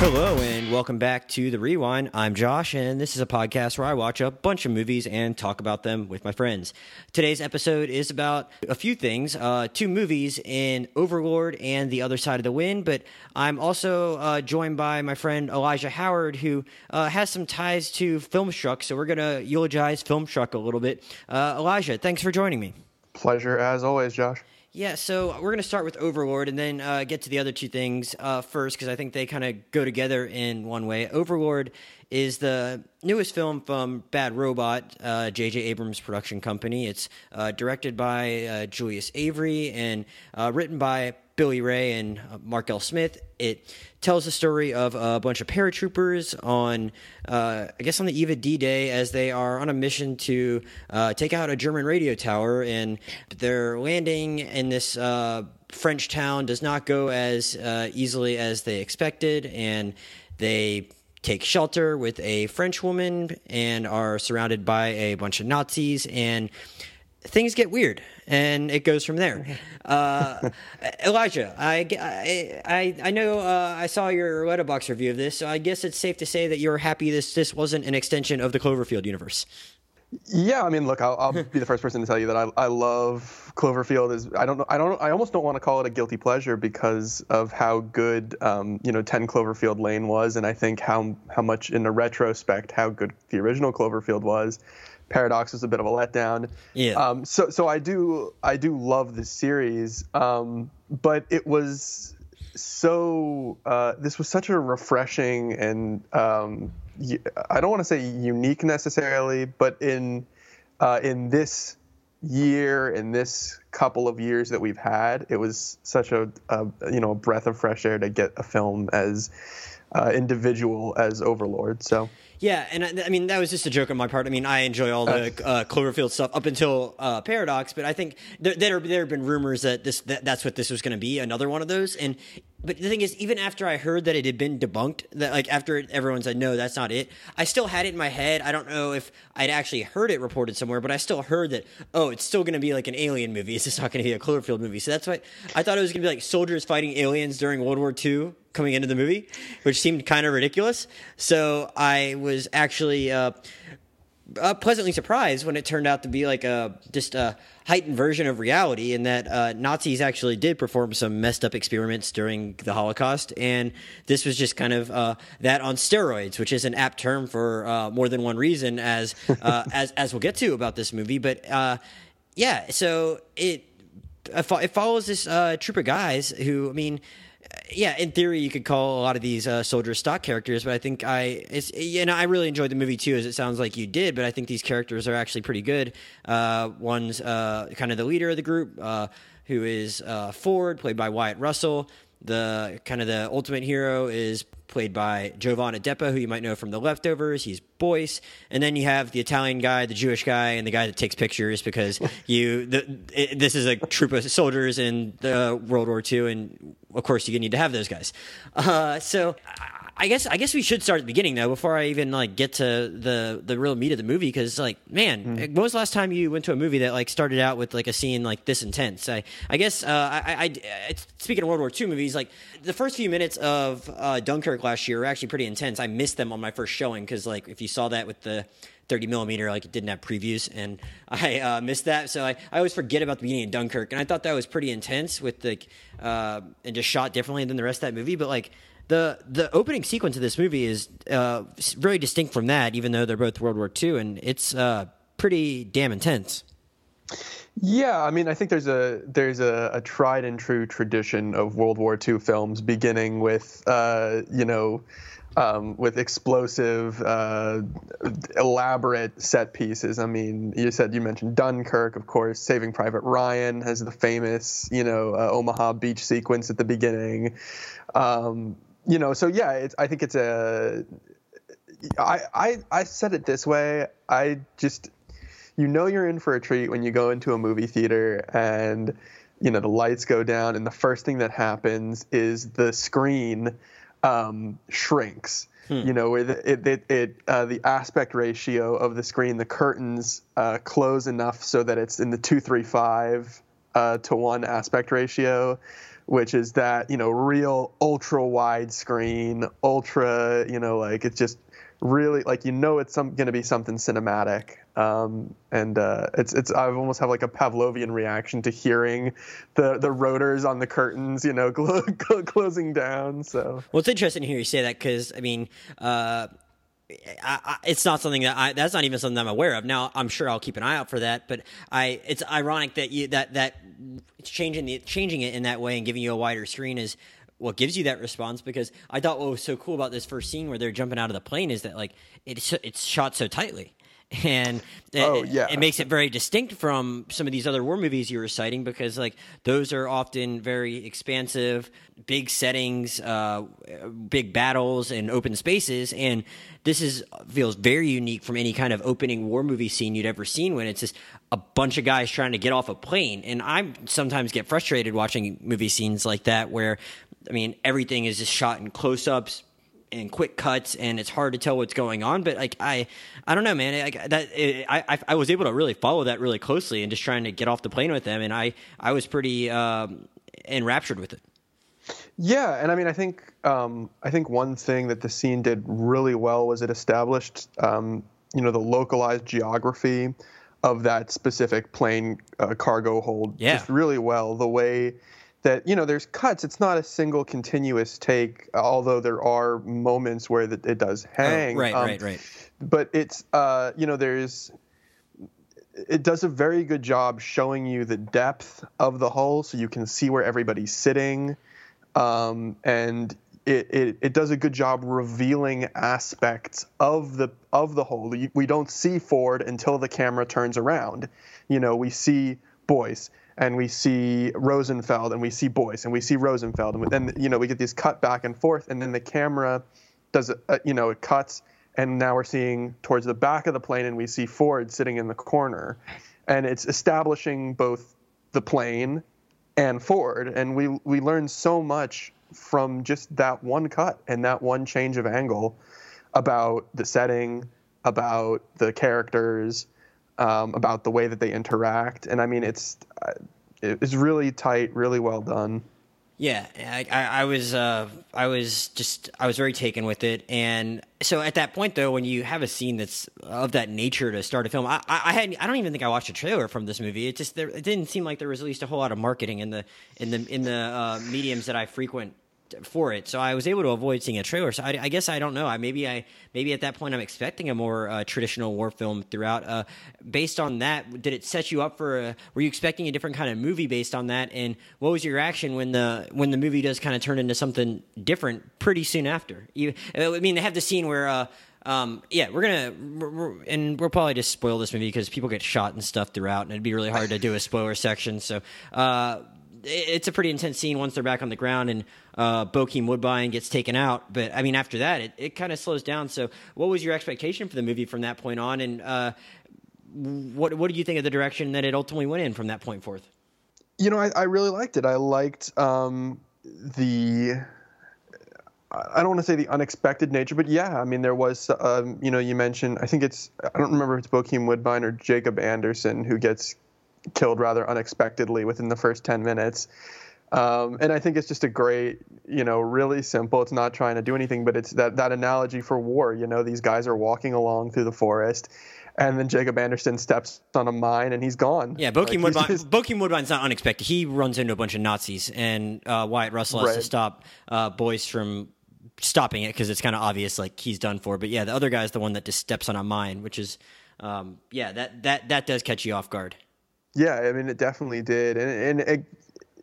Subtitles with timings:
[0.00, 2.12] Hello and welcome back to the Rewind.
[2.14, 5.36] I'm Josh, and this is a podcast where I watch a bunch of movies and
[5.36, 6.72] talk about them with my friends.
[7.12, 12.16] Today's episode is about a few things uh, two movies in Overlord and The Other
[12.16, 13.02] Side of the Wind, but
[13.36, 18.20] I'm also uh, joined by my friend Elijah Howard, who uh, has some ties to
[18.20, 21.04] Filmstruck, so we're going to eulogize Filmstruck a little bit.
[21.28, 22.72] Uh, Elijah, thanks for joining me.
[23.12, 24.42] Pleasure as always, Josh.
[24.72, 27.50] Yeah, so we're going to start with Overlord and then uh, get to the other
[27.50, 31.08] two things uh, first because I think they kind of go together in one way.
[31.08, 31.72] Overlord
[32.08, 35.60] is the newest film from Bad Robot, J.J.
[35.60, 36.86] Uh, Abrams' production company.
[36.86, 40.04] It's uh, directed by uh, Julius Avery and
[40.36, 42.80] written by Billy Ray and uh, Mark L.
[42.80, 43.18] Smith.
[43.38, 46.92] It tells the story of a bunch of paratroopers on,
[47.26, 50.16] uh, I guess, on the eve of D Day as they are on a mission
[50.18, 52.62] to uh, take out a German radio tower.
[52.62, 52.98] And
[53.38, 58.82] their landing in this uh, French town does not go as uh, easily as they
[58.82, 59.46] expected.
[59.46, 59.94] And
[60.36, 60.90] they
[61.22, 66.04] take shelter with a French woman and are surrounded by a bunch of Nazis.
[66.04, 66.50] And
[67.22, 69.58] things get weird and it goes from there.
[69.84, 70.50] Uh,
[71.04, 71.86] Elijah, I,
[72.64, 75.98] I, I know uh, I saw your Letterboxd review of this, so I guess it's
[75.98, 79.46] safe to say that you're happy this this wasn't an extension of the Cloverfield universe.
[80.24, 82.50] Yeah, I mean, look, I'll, I'll be the first person to tell you that I,
[82.56, 84.12] I love Cloverfield.
[84.12, 86.16] Is I don't know, I don't, I almost don't want to call it a guilty
[86.16, 90.80] pleasure because of how good, um, you know, Ten Cloverfield Lane was, and I think
[90.80, 94.58] how how much in the retrospect how good the original Cloverfield was.
[95.10, 96.48] Paradox was a bit of a letdown.
[96.72, 96.92] Yeah.
[96.92, 102.14] Um, so so I do I do love this series, um, but it was
[102.54, 106.72] so uh, this was such a refreshing and um,
[107.50, 110.26] I don't want to say unique necessarily, but in
[110.78, 111.76] uh, in this
[112.22, 117.00] year in this couple of years that we've had, it was such a, a you
[117.00, 119.30] know a breath of fresh air to get a film as
[119.92, 121.82] uh, individual as Overlord.
[121.82, 122.08] So.
[122.40, 124.26] Yeah, and I, I, mean that was just a joke on my part.
[124.26, 127.92] I mean I enjoy all the uh, Cloverfield stuff up until uh, Paradox, but I
[127.92, 130.92] think there there, there have been rumors that this that, that's what this was going
[130.92, 131.96] to be, another one of those.
[131.96, 132.16] And
[132.62, 135.48] but the thing is, even after I heard that it had been debunked, that like
[135.48, 138.42] after everyone said no, that's not it, I still had it in my head.
[138.42, 141.64] I don't know if I'd actually heard it reported somewhere, but I still heard that
[141.94, 143.54] oh, it's still going to be like an alien movie.
[143.54, 144.78] It's just not going to be a Cloverfield movie.
[144.78, 145.20] So that's why
[145.54, 148.34] I thought it was going to be like soldiers fighting aliens during World War II
[148.52, 149.28] coming into the movie,
[149.62, 150.86] which seemed kind of ridiculous.
[151.16, 153.32] So I was actually uh,
[154.38, 157.36] uh, pleasantly surprised when it turned out to be like a just a
[157.66, 162.12] heightened version of reality, and that uh, Nazis actually did perform some messed up experiments
[162.12, 163.72] during the Holocaust, and
[164.06, 167.66] this was just kind of uh, that on steroids, which is an apt term for
[167.66, 171.18] uh, more than one reason, as uh, as as we'll get to about this movie.
[171.18, 171.44] But
[172.36, 173.64] yeah, so it
[174.28, 175.24] it follows this
[175.60, 177.00] troop of guys who, I mean
[177.72, 180.72] yeah, in theory, you could call a lot of these uh, soldiers stock characters, but
[180.72, 183.58] I think I, it's, you know, I really enjoyed the movie too, as it sounds
[183.58, 184.14] like you did.
[184.14, 185.92] But I think these characters are actually pretty good.
[186.24, 189.08] Uh, one's uh, kind of the leader of the group, uh,
[189.46, 191.90] who is uh, Ford, played by Wyatt Russell.
[192.22, 196.54] The kind of the ultimate hero is played by Jovan Adepo, who you might know
[196.54, 197.44] from The Leftovers.
[197.44, 198.20] He's Boyce,
[198.50, 201.14] and then you have the Italian guy, the Jewish guy, and the guy that takes
[201.14, 206.02] pictures because you the, it, this is a troop of soldiers in the World War
[206.10, 208.12] II, and of course you need to have those guys.
[208.54, 209.36] Uh, so
[210.00, 212.34] I guess I guess we should start at the beginning though, before I even like
[212.34, 214.28] get to the the real meat of the movie.
[214.28, 215.36] Because like, man, mm.
[215.52, 217.74] when was the last time you went to a movie that like started out with
[217.74, 219.10] like a scene like this intense?
[219.10, 222.30] I I guess uh, I, I, I, speaking of World War II movies, like
[222.62, 225.78] the first few minutes of uh, Dunkirk last year were actually pretty intense.
[225.78, 228.46] I missed them on my first showing because like if you saw that with the
[228.88, 232.08] 30 millimeter, like it didn't have previews, and I uh, missed that.
[232.08, 234.46] So I, I always forget about the beginning of Dunkirk, and I thought that was
[234.46, 235.58] pretty intense with the
[236.00, 238.16] uh, and just shot differently than the rest of that movie.
[238.16, 238.50] But like
[238.90, 243.16] the the opening sequence of this movie is uh, distinct from that, even though they're
[243.16, 244.86] both World War II, and it's uh,
[245.16, 246.44] pretty damn intense.
[247.62, 251.54] Yeah, I mean, I think there's a there's a, a tried and true tradition of
[251.54, 254.82] World War II films, beginning with uh, you know.
[255.36, 257.60] Um, with explosive, uh,
[258.36, 260.00] elaborate set pieces.
[260.00, 262.40] I mean, you said you mentioned Dunkirk, of course.
[262.40, 267.36] Saving Private Ryan has the famous, you know, uh, Omaha Beach sequence at the beginning.
[267.94, 268.56] Um,
[268.90, 270.84] you know, so yeah, I think it's a.
[271.96, 273.86] I, I I said it this way.
[274.08, 274.90] I just,
[275.56, 278.96] you know, you're in for a treat when you go into a movie theater and,
[279.40, 283.56] you know, the lights go down and the first thing that happens is the screen
[284.02, 285.46] um, shrinks.
[285.68, 285.86] Hmm.
[285.86, 289.44] You know, where the, it, it, it uh, the aspect ratio of the screen, the
[289.44, 293.40] curtains uh, close enough so that it's in the two three five
[293.72, 295.60] uh, to one aspect ratio
[296.10, 301.38] which is that you know real ultra wide screen, ultra you know like it's just
[301.80, 306.50] really like you know it's going to be something cinematic um, and uh, it's it's
[306.50, 309.12] I almost have like a Pavlovian reaction to hearing
[309.54, 311.52] the the rotors on the curtains, you know,
[312.26, 313.22] closing down.
[313.22, 315.48] So well, it's interesting to hear you say that because I mean.
[315.78, 316.26] Uh,
[317.22, 319.64] I, I, it's not something that I, that's not even something I'm aware of.
[319.64, 322.90] Now, I'm sure I'll keep an eye out for that, but I, it's ironic that
[322.90, 323.56] you, that, that
[324.18, 326.96] it's changing the, changing it in that way and giving you a wider screen is
[327.38, 330.30] what gives you that response because I thought what was so cool about this first
[330.30, 331.92] scene where they're jumping out of the plane is that like
[332.26, 333.72] it's, it's shot so tightly
[334.24, 334.60] and
[334.96, 335.46] oh, it, yeah.
[335.48, 338.64] it makes it very distinct from some of these other war movies you were citing
[338.64, 339.14] because like
[339.44, 341.70] those are often very expansive
[342.06, 343.42] big settings uh,
[344.08, 346.24] big battles and open spaces and
[346.64, 350.24] this is feels very unique from any kind of opening war movie scene you'd ever
[350.24, 350.96] seen when it's just
[351.30, 354.92] a bunch of guys trying to get off a plane and i sometimes get frustrated
[354.92, 356.78] watching movie scenes like that where
[357.28, 359.44] i mean everything is just shot in close-ups
[359.92, 362.86] and quick cuts and it's hard to tell what's going on but like i
[363.26, 366.20] i don't know man like that it, i i was able to really follow that
[366.20, 368.92] really closely and just trying to get off the plane with them and i i
[368.92, 370.08] was pretty um
[370.46, 371.20] enraptured with it
[372.18, 375.62] yeah and i mean i think um i think one thing that the scene did
[375.66, 378.02] really well was it established um
[378.34, 380.14] you know the localized geography
[380.62, 383.54] of that specific plane uh, cargo hold yeah.
[383.54, 384.94] just really well the way
[385.42, 386.44] that you know there's cuts.
[386.44, 391.56] It's not a single continuous take although there are moments where it does oh, hang
[391.56, 392.50] oh, right um, right right.
[392.60, 394.52] but it's uh, you know there's
[395.88, 399.68] it does a very good job showing you the depth of the hull so you
[399.68, 401.36] can see where everybody's sitting
[401.94, 403.16] um, and
[403.46, 408.12] it, it, it, does a good job revealing aspects of the of the hull.
[408.34, 411.08] We don't see Ford until the camera turns around.
[411.48, 413.10] You know we see Boyce
[413.40, 417.28] and we see Rosenfeld and we see Boyce and we see Rosenfeld and then you
[417.28, 419.62] know we get these cut back and forth and then the camera
[420.12, 421.42] does a, you know it cuts
[421.76, 424.98] and now we're seeing towards the back of the plane and we see Ford sitting
[424.98, 425.78] in the corner.
[426.28, 427.96] And it's establishing both
[428.32, 429.02] the plane
[429.56, 434.40] and Ford and we we learn so much from just that one cut and that
[434.42, 435.58] one change of angle
[436.14, 437.48] about the setting
[437.84, 439.66] about the characters
[440.20, 442.06] um, about the way that they interact.
[442.06, 443.12] And I mean, it's uh,
[443.62, 445.62] it's really tight, really well done.
[446.18, 450.22] Yeah, I, I, I was uh, I was just I was very taken with it,
[450.28, 454.12] and so at that point though, when you have a scene that's of that nature
[454.12, 456.46] to start a film, I, I had I don't even think I watched a trailer
[456.46, 457.08] from this movie.
[457.08, 458.98] It just there, it didn't seem like there was at least a whole lot of
[458.98, 459.64] marketing in the
[459.96, 462.12] in the in the uh, mediums that I frequent
[462.62, 464.52] for it, so I was able to avoid seeing a trailer.
[464.52, 465.46] So I, I guess I don't know.
[465.46, 466.04] I maybe I
[466.34, 469.44] maybe at that point I'm expecting a more uh, traditional war film throughout.
[469.44, 469.64] Uh,
[470.08, 471.98] based on that, did it set you up for?
[471.98, 474.30] A, were you expecting a different kind of movie based on that?
[474.32, 477.34] And what was your reaction when the when the movie does kind of turn into
[477.34, 479.46] something different pretty soon after?
[479.54, 481.08] You, I mean, they have the scene where.
[481.08, 481.26] Uh,
[481.66, 485.28] um, yeah, we're gonna, we're, we're, and we'll probably just spoil this movie because people
[485.28, 488.20] get shot and stuff throughout, and it'd be really hard to do a spoiler section.
[488.20, 488.40] So,
[488.72, 489.20] uh,
[489.64, 491.84] it's a pretty intense scene once they're back on the ground and
[492.16, 494.12] uh, Bokeem Woodbine gets taken out.
[494.12, 496.08] But I mean, after that, it, it kind of slows down.
[496.08, 499.12] So, what was your expectation for the movie from that point on, and uh,
[499.94, 502.60] what what do you think of the direction that it ultimately went in from that
[502.60, 503.08] point forth?
[503.78, 504.84] You know, I, I really liked it.
[504.84, 507.42] I liked um, the.
[508.72, 511.98] I don't want to say the unexpected nature, but yeah, I mean, there was, um,
[512.02, 514.92] you know, you mentioned, I think it's, I don't remember if it's Bokeem Woodbine or
[514.92, 516.54] Jacob Anderson who gets
[517.14, 519.68] killed rather unexpectedly within the first 10 minutes.
[520.32, 523.42] Um, and I think it's just a great, you know, really simple.
[523.42, 526.14] It's not trying to do anything, but it's that, that analogy for war.
[526.14, 528.48] You know, these guys are walking along through the forest,
[528.96, 531.76] and then Jacob Anderson steps on a mine and he's gone.
[531.78, 532.46] Yeah, Bokeem like, Woodbine.
[532.46, 532.70] Just...
[532.70, 533.86] Bokeem Woodbine's not unexpected.
[533.86, 536.76] He runs into a bunch of Nazis, and uh, Wyatt Russell has right.
[536.76, 538.50] to stop uh, Boyce from
[539.00, 541.18] stopping it because it's kind of obvious, like he's done for.
[541.18, 543.58] But yeah, the other guy's the one that just steps on a mine, which is,
[543.98, 546.36] um, yeah, that that that does catch you off guard.
[546.94, 549.04] Yeah, I mean, it definitely did, and and it,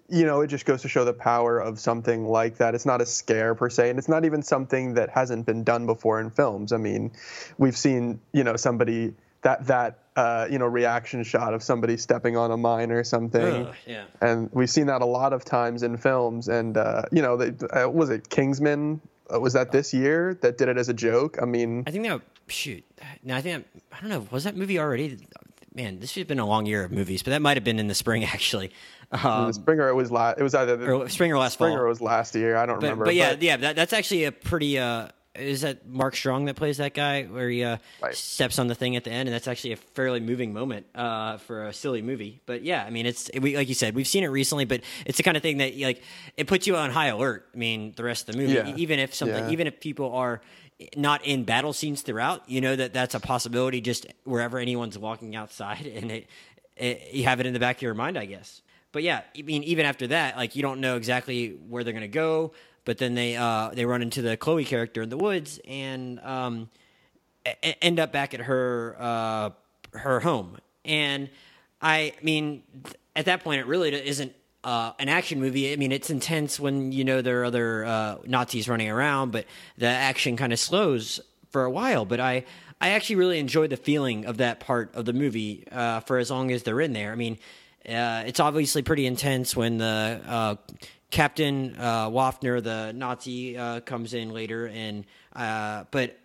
[0.09, 2.73] you know, it just goes to show the power of something like that.
[2.73, 5.85] It's not a scare per se, and it's not even something that hasn't been done
[5.85, 6.71] before in films.
[6.71, 7.11] I mean,
[7.57, 12.37] we've seen, you know, somebody that that uh, you know reaction shot of somebody stepping
[12.37, 14.05] on a mine or something, Ugh, yeah.
[14.21, 16.47] and we've seen that a lot of times in films.
[16.47, 19.01] And uh, you know, they, uh, was it Kingsman?
[19.33, 21.37] Uh, was that this year that did it as a joke?
[21.41, 22.85] I mean, I think that shoot.
[23.23, 24.25] No, I think I don't know.
[24.31, 25.17] Was that movie already?
[25.73, 27.87] Man, this has been a long year of movies, but that might have been in
[27.87, 28.71] the spring actually.
[29.11, 30.37] Um, Springer, it was last.
[30.39, 31.87] It was either the, or spring or last Springer fall.
[31.87, 32.57] was last year.
[32.57, 33.05] I don't but, remember.
[33.05, 34.77] But yeah, but, yeah, that, that's actually a pretty.
[34.79, 38.15] Uh, is that Mark Strong that plays that guy where he uh, Right.
[38.15, 41.37] steps on the thing at the end, and that's actually a fairly moving moment uh,
[41.37, 42.41] for a silly movie.
[42.47, 45.17] But yeah, I mean, it's we, like you said, we've seen it recently, but it's
[45.17, 46.01] the kind of thing that like
[46.37, 47.47] it puts you on high alert.
[47.53, 48.73] I mean, the rest of the movie, Yeah.
[48.77, 49.51] even if something, Yeah.
[49.51, 50.41] even if people are
[50.95, 55.35] not in battle scenes throughout, you know that that's a possibility just wherever anyone's walking
[55.35, 56.27] outside, and it,
[56.75, 58.61] it you have it in the back of your mind, I guess.
[58.91, 62.07] But yeah, I mean, even after that, like you don't know exactly where they're gonna
[62.07, 62.53] go.
[62.85, 66.69] But then they uh, they run into the Chloe character in the woods and um,
[67.45, 69.49] e- end up back at her uh,
[69.91, 70.57] her home.
[70.85, 71.29] And
[71.81, 72.63] I mean,
[73.13, 75.71] at that point, it really isn't uh, an action movie.
[75.71, 79.45] I mean, it's intense when you know there are other uh, Nazis running around, but
[79.77, 81.19] the action kind of slows
[81.51, 82.05] for a while.
[82.05, 82.45] But I
[82.81, 86.29] I actually really enjoy the feeling of that part of the movie uh, for as
[86.29, 87.11] long as they're in there.
[87.11, 87.37] I mean,
[87.87, 90.55] uh, it's obviously pretty intense when the uh,
[91.09, 96.17] Captain uh, Wafner, the Nazi, comes in later, and but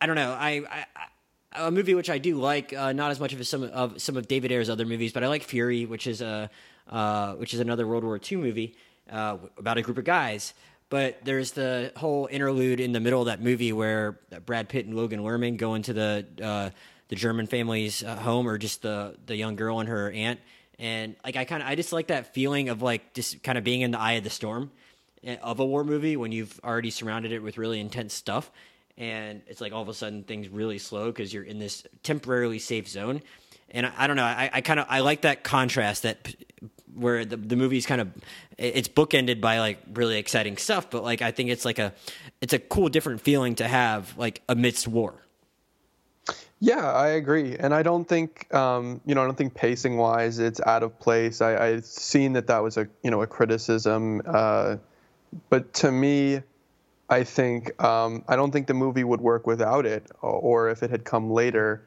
[0.00, 0.32] I don't know.
[0.32, 1.06] I, I, I
[1.54, 4.28] a movie which I do like, uh, not as much of some of some of
[4.28, 6.50] David Ayer's other movies, but I like Fury, which is a
[6.88, 8.74] uh, which is another World War II movie
[9.10, 10.54] uh, about a group of guys.
[10.90, 14.94] But there's the whole interlude in the middle of that movie where Brad Pitt and
[14.94, 16.70] Logan Lerman go into the uh,
[17.08, 20.40] the German family's uh, home, or just the the young girl and her aunt,
[20.78, 23.64] and like I kind of I just like that feeling of like just kind of
[23.64, 24.70] being in the eye of the storm
[25.24, 28.50] eh, of a war movie when you've already surrounded it with really intense stuff.
[28.96, 32.60] And it's like all of a sudden things really slow because you're in this temporarily
[32.60, 33.22] safe zone
[33.74, 36.34] and i, I don't know i, I kind of i like that contrast that
[36.94, 38.08] where the, the movie's kind of
[38.56, 41.92] it's bookended by like really exciting stuff but like i think it's like a
[42.40, 45.14] it's a cool different feeling to have like amidst war
[46.60, 50.38] Yeah, I agree, and I don't think um, you know I don't think pacing wise
[50.38, 51.42] it's out of place.
[51.42, 54.76] I, I've seen that that was a you know a criticism, uh,
[55.50, 56.40] but to me,
[57.10, 60.90] I think um, I don't think the movie would work without it, or if it
[60.90, 61.82] had come later.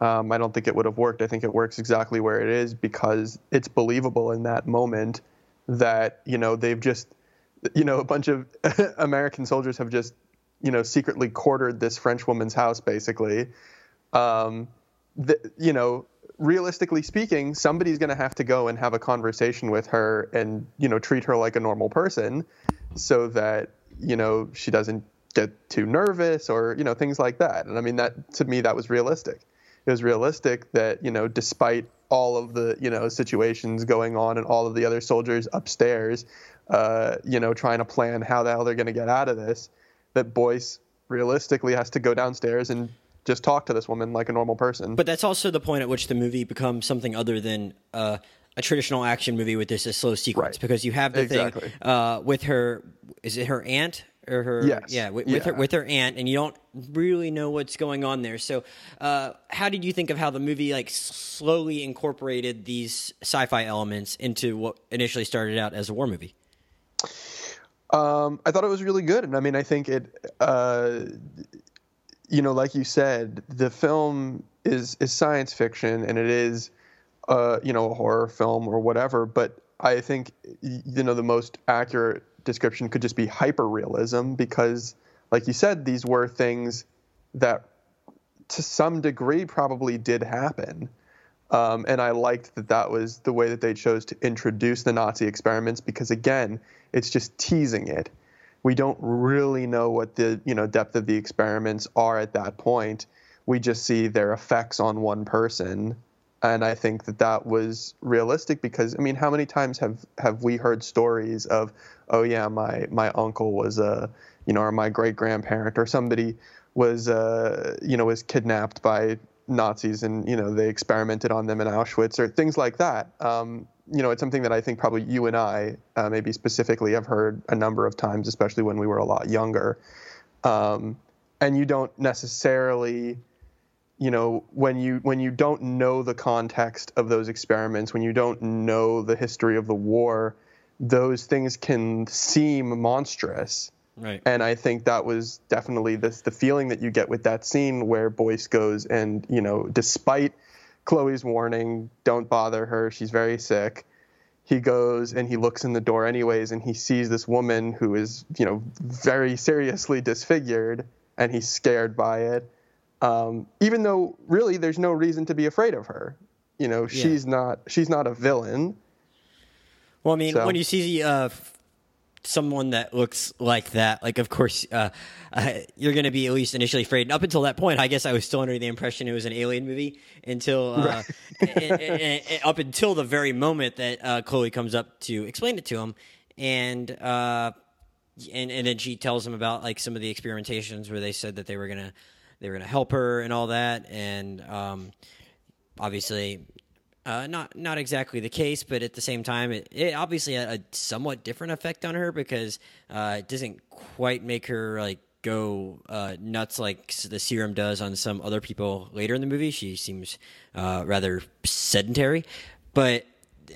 [0.00, 1.22] Um, I don't think it would have worked.
[1.22, 5.20] I think it works exactly where it is because it's believable in that moment
[5.68, 7.08] that you know they've just
[7.74, 8.46] you know a bunch of
[8.98, 10.14] American soldiers have just
[10.62, 13.48] you know secretly quartered this French woman's house basically
[14.12, 14.68] um,
[15.58, 16.06] you know,
[16.38, 20.66] realistically speaking, somebody's going to have to go and have a conversation with her and,
[20.78, 22.44] you know, treat her like a normal person
[22.94, 27.66] so that, you know, she doesn't get too nervous or, you know, things like that.
[27.66, 29.40] And I mean, that to me, that was realistic.
[29.86, 34.36] It was realistic that, you know, despite all of the, you know, situations going on
[34.36, 36.24] and all of the other soldiers upstairs,
[36.68, 39.36] uh, you know, trying to plan how the hell they're going to get out of
[39.36, 39.70] this,
[40.14, 42.88] that Boyce realistically has to go downstairs and
[43.24, 44.96] just talk to this woman like a normal person.
[44.96, 48.18] But that's also the point at which the movie becomes something other than uh,
[48.56, 50.60] a traditional action movie with this a slow sequence Right.
[50.60, 51.68] because you have the Exactly.
[51.68, 52.82] thing uh, with her.
[53.22, 54.66] Is it her aunt or her?
[54.66, 54.82] Yes.
[54.88, 56.56] Yeah, with, with her with her aunt, and you don't
[56.92, 58.38] really know what's going on there.
[58.38, 58.64] So,
[59.00, 64.16] uh, how did you think of how the movie like slowly incorporated these sci-fi elements
[64.16, 66.34] into what initially started out as a war movie?
[67.90, 71.00] Um, I thought it was really good, and I mean, I think it, uh,
[72.28, 76.70] you know, like you said, the film is is science fiction, and it is,
[77.28, 79.24] uh, you know, a horror film or whatever.
[79.24, 84.94] But I think, you know, the most accurate description could just be hyperrealism because,
[85.30, 86.86] like you said, these were things
[87.34, 87.68] that,
[88.48, 90.88] to some degree, probably did happen.
[91.50, 94.92] Um, and I liked that that was the way that they chose to introduce the
[94.92, 96.60] Nazi experiments because again,
[96.92, 98.10] it's just teasing it.
[98.62, 102.56] We don't really know what the you know depth of the experiments are at that
[102.58, 103.06] point.
[103.44, 105.94] We just see their effects on one person,
[106.42, 110.42] and I think that that was realistic because I mean, how many times have have
[110.42, 111.72] we heard stories of,
[112.10, 114.10] oh yeah, my my uncle was a
[114.46, 116.36] you know, or my great grandparent or somebody
[116.74, 121.60] was uh, you know was kidnapped by Nazis and you know they experimented on them
[121.60, 123.10] in Auschwitz or things like that.
[123.20, 126.92] Um, you know, it's something that I think probably you and I, uh, maybe specifically,
[126.92, 129.78] have heard a number of times, especially when we were a lot younger.
[130.42, 130.98] Um,
[131.40, 133.18] and you don't necessarily,
[133.98, 138.12] you know, when you when you don't know the context of those experiments, when you
[138.12, 140.34] don't know the history of the war,
[140.80, 143.70] those things can seem monstrous.
[143.96, 144.20] Right.
[144.26, 147.86] And I think that was definitely the the feeling that you get with that scene
[147.86, 150.34] where Boyce goes and you know, despite
[150.84, 153.86] Chloe's warning, don't bother her, she's very sick.
[154.44, 157.94] He goes and he looks in the door anyways, and he sees this woman who
[157.94, 162.50] is you know very seriously disfigured, and he's scared by it.
[163.00, 166.16] Um, even though really there's no reason to be afraid of her.
[166.58, 168.76] You know, she's not she's not a villain.
[170.06, 171.30] Well, I mean, So- when you see uh,
[172.22, 174.90] someone that looks like that, like of course uh,
[175.32, 177.08] uh, you're going to be at least initially afraid.
[177.08, 179.24] And up until that point, I guess I was still under the impression it was
[179.24, 181.06] an alien movie until uh, right.
[181.40, 185.58] and, and, and, up until the very moment that uh, Chloe comes up to explain
[185.58, 185.96] it to him,
[186.38, 187.50] and uh,
[188.32, 191.34] and and then she tells him about like some of the experimentations where they said
[191.34, 191.92] that they were gonna
[192.38, 194.92] they were gonna help her and all that, and um,
[195.80, 196.46] obviously
[197.06, 200.48] uh, not not exactly the case, but at the same time, it, it obviously had
[200.48, 202.58] a somewhat different effect on her because
[202.90, 207.94] uh, it doesn't quite make her like go uh, nuts like the serum does on
[207.94, 209.52] some other people later in the movie.
[209.52, 210.18] She seems
[210.54, 212.24] uh, rather sedentary,
[212.74, 213.06] but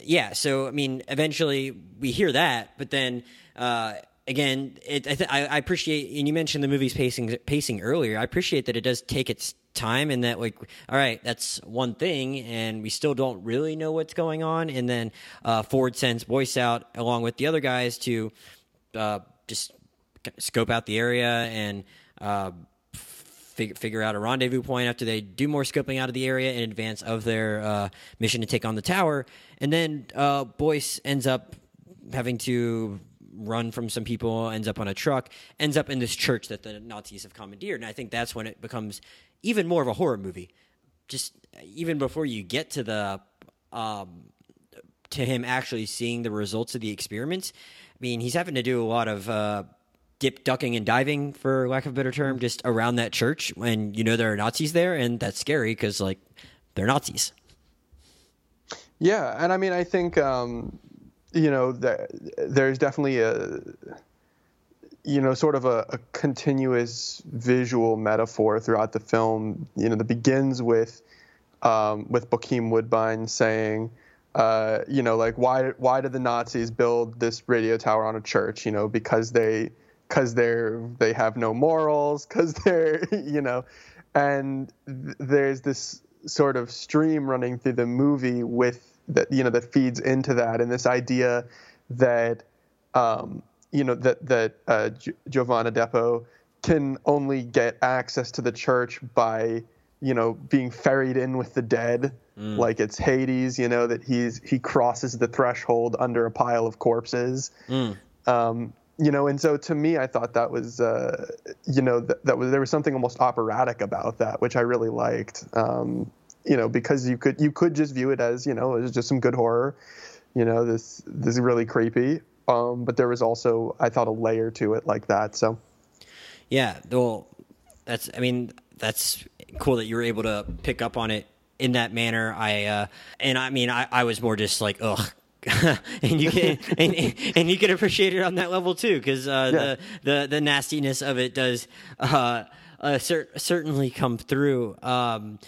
[0.01, 0.33] yeah.
[0.33, 3.25] So I mean, eventually we hear that, but then
[3.57, 3.95] uh,
[4.27, 8.19] again, it, I, th- I, appreciate, and you mentioned the movie's pacing pacing earlier.
[8.19, 10.57] I appreciate that it does take its time and that like
[10.89, 14.89] all right that's one thing and we still don't really know what's going on and
[14.89, 15.13] then
[15.45, 18.33] uh, ford sends boyce out along with the other guys to
[18.95, 19.73] uh, just
[20.39, 21.85] scope out the area and
[22.21, 22.51] uh,
[22.93, 26.53] figure, figure out a rendezvous point after they do more scoping out of the area
[26.53, 29.25] in advance of their uh, mission to take on the tower
[29.59, 31.55] and then uh, boyce ends up
[32.13, 32.99] having to
[33.35, 36.63] run from some people, ends up on a truck, ends up in this church that
[36.63, 37.81] the Nazis have commandeered.
[37.81, 39.01] And I think that's when it becomes
[39.43, 40.51] even more of a horror movie.
[41.09, 41.35] Just
[41.65, 43.21] even before you get to the
[43.73, 44.25] um,
[45.11, 47.53] to him actually seeing the results of the experiments.
[47.55, 49.65] I mean, he's having to do a lot of uh,
[50.19, 53.95] dip, ducking, and diving, for lack of a better term, just around that church when
[53.95, 56.19] you know there are Nazis there, and that's scary because like
[56.75, 57.33] they're Nazis.
[58.99, 60.79] Yeah, and I mean, I think um,
[61.33, 62.09] you know there,
[62.39, 63.61] there's definitely a
[65.05, 69.67] you know, sort of a, a, continuous visual metaphor throughout the film.
[69.77, 71.03] You know, that begins with
[71.63, 73.91] um, with Bokeem Woodbine saying,
[74.35, 78.21] uh, you know, like why why did the Nazis build this radio tower on a
[78.21, 78.67] church?
[78.67, 79.71] You know, because they
[80.09, 83.65] because they're they have no morals, because they're you know,
[84.15, 89.51] and th- there's this sort of stream running through the movie with that you know
[89.51, 91.45] that feeds into that and this idea
[91.91, 92.43] that
[92.95, 93.43] um,
[93.73, 94.91] you know that that uh,
[95.29, 96.25] Jovan Adepo
[96.63, 99.63] can only get access to the church by
[100.01, 102.57] you know being ferried in with the dead mm.
[102.57, 106.79] like it's hades you know that he's he crosses the threshold under a pile of
[106.79, 107.97] corpses mm.
[108.27, 111.27] um, you know and so to me i thought that was uh,
[111.67, 114.91] you know that, that was there was something almost operatic about that which i really
[114.91, 116.11] liked um,
[116.45, 118.93] you know because you could you could just view it as you know it was
[118.93, 119.75] just some good horror
[120.35, 124.13] you know this this is really creepy um, but there was also I thought a
[124.13, 125.37] layer to it like that.
[125.37, 125.59] So
[126.49, 127.27] yeah, well,
[127.85, 129.25] that's I mean that's
[129.59, 131.27] cool that you were able to pick up on it
[131.59, 132.35] in that manner.
[132.37, 132.87] I uh,
[133.19, 135.11] and I mean I, I was more just like ugh.
[136.03, 139.51] and you can and, and you can appreciate it on that level too because uh,
[139.53, 139.59] yeah.
[140.03, 141.67] the, the the nastiness of it does
[141.99, 142.45] uh,
[142.81, 144.77] uh, cer- certainly come through.
[144.83, 145.39] Um,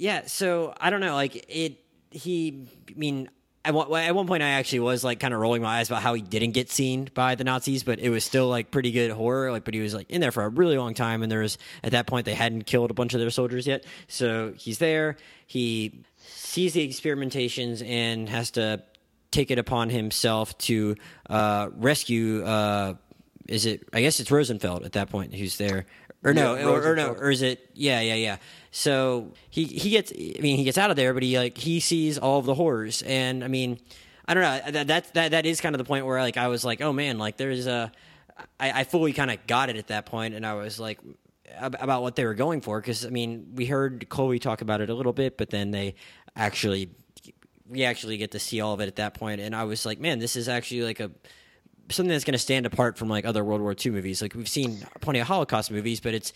[0.00, 1.78] yeah, so I don't know, like it.
[2.10, 3.28] He, I mean,
[3.64, 6.02] at one, at one point I actually was like kind of rolling my eyes about
[6.02, 9.10] how he didn't get seen by the Nazis, but it was still like pretty good
[9.10, 9.52] horror.
[9.52, 11.58] Like, but he was like in there for a really long time, and there was
[11.84, 13.84] at that point they hadn't killed a bunch of their soldiers yet.
[14.08, 15.18] So he's there.
[15.46, 18.82] He sees the experimentations and has to
[19.30, 20.96] take it upon himself to
[21.28, 22.42] uh, rescue.
[22.42, 22.94] Uh,
[23.46, 23.86] is it?
[23.92, 25.84] I guess it's Rosenfeld at that point who's there,
[26.22, 27.70] or no, yeah, or, or, no, or is it?
[27.74, 28.36] Yeah, yeah, yeah.
[28.70, 30.12] So he he gets.
[30.12, 32.54] I mean, he gets out of there, but he like he sees all of the
[32.54, 33.78] horrors, and I mean,
[34.26, 34.70] I don't know.
[34.72, 36.92] That that that, that is kind of the point where like I was like, oh
[36.92, 37.90] man, like there's a.
[38.58, 40.98] I, I fully kind of got it at that point, and I was like
[41.58, 44.88] about what they were going for because I mean we heard Chloe talk about it
[44.88, 45.94] a little bit, but then they
[46.36, 46.90] actually
[47.68, 50.00] we actually get to see all of it at that point, and I was like,
[50.00, 51.10] man, this is actually like a
[51.90, 54.22] something that's going to stand apart from like other World War II movies.
[54.22, 56.32] Like we've seen plenty of Holocaust movies, but it's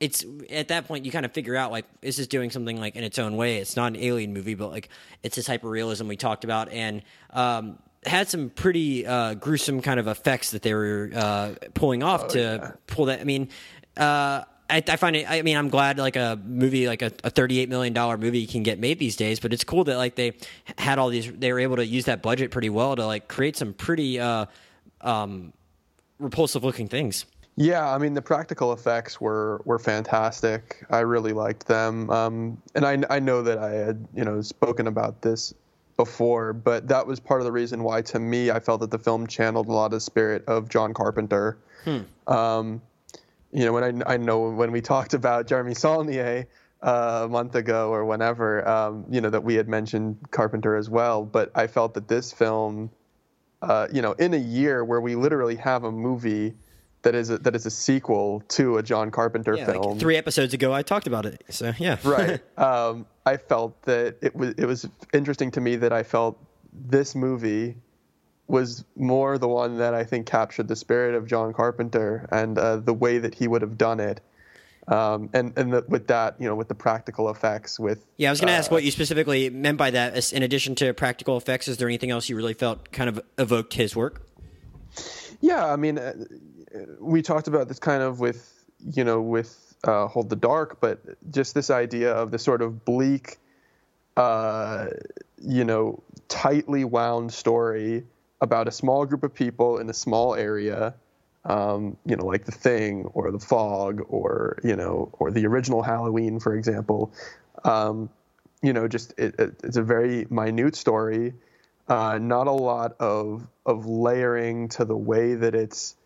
[0.00, 2.96] it's at that point you kind of figure out like this is doing something like
[2.96, 3.56] in its own way.
[3.58, 4.88] It's not an alien movie, but like
[5.22, 9.98] it's this hyper realism we talked about and um, had some pretty uh, gruesome kind
[9.98, 12.70] of effects that they were uh, pulling off oh, to yeah.
[12.86, 13.20] pull that.
[13.20, 13.48] I mean.
[13.96, 15.28] Uh, I, I, find it.
[15.28, 18.62] I mean, I'm glad like a movie like a, a 38 million dollar movie can
[18.62, 19.40] get made these days.
[19.40, 20.34] But it's cool that like they
[20.76, 21.32] had all these.
[21.32, 24.44] They were able to use that budget pretty well to like create some pretty uh,
[25.00, 25.52] um,
[26.18, 27.26] repulsive looking things.
[27.60, 30.84] Yeah, I mean the practical effects were were fantastic.
[30.90, 34.86] I really liked them, um, and I I know that I had you know spoken
[34.86, 35.52] about this
[35.96, 38.98] before, but that was part of the reason why to me I felt that the
[38.98, 41.58] film channeled a lot of the spirit of John Carpenter.
[41.82, 41.98] Hmm.
[42.28, 42.80] Um,
[43.50, 46.46] you know, when I I know when we talked about Jeremy Saulnier
[46.80, 50.88] uh, a month ago or whenever, um, you know that we had mentioned Carpenter as
[50.88, 52.90] well, but I felt that this film
[53.62, 56.54] uh, you know, in a year where we literally have a movie
[57.02, 59.92] that is a, that is a sequel to a John Carpenter Yeah, film.
[59.92, 61.42] like three episodes ago, I talked about it.
[61.48, 62.40] So yeah, right.
[62.58, 66.38] Um, I felt that it was it was interesting to me that I felt
[66.72, 67.76] this movie
[68.46, 72.76] was more the one that I think captured the spirit of John Carpenter and uh,
[72.78, 74.20] the way that he would have done it.
[74.88, 78.32] Um, and and the, with that, you know, with the practical effects, with Yeah, I
[78.32, 80.32] was going to uh, ask what you specifically meant by that.
[80.32, 83.74] In addition to practical effects, is there anything else you really felt kind of evoked
[83.74, 84.22] his work?
[85.42, 86.14] Yeah, I mean, uh,
[87.00, 91.00] we talked about this kind of with you know with uh, Hold the Dark, but
[91.30, 93.36] just this idea of the sort of bleak,
[94.16, 94.86] uh,
[95.42, 98.04] you know, tightly wound story
[98.40, 100.94] about a small group of people in a small area.
[101.44, 105.82] Um, you know, like the Thing or the Fog or you know or the original
[105.82, 107.12] Halloween, for example.
[107.64, 108.10] Um,
[108.62, 111.34] you know, just it, it, it's a very minute story.
[111.88, 115.96] Uh, not a lot of of layering to the way that it's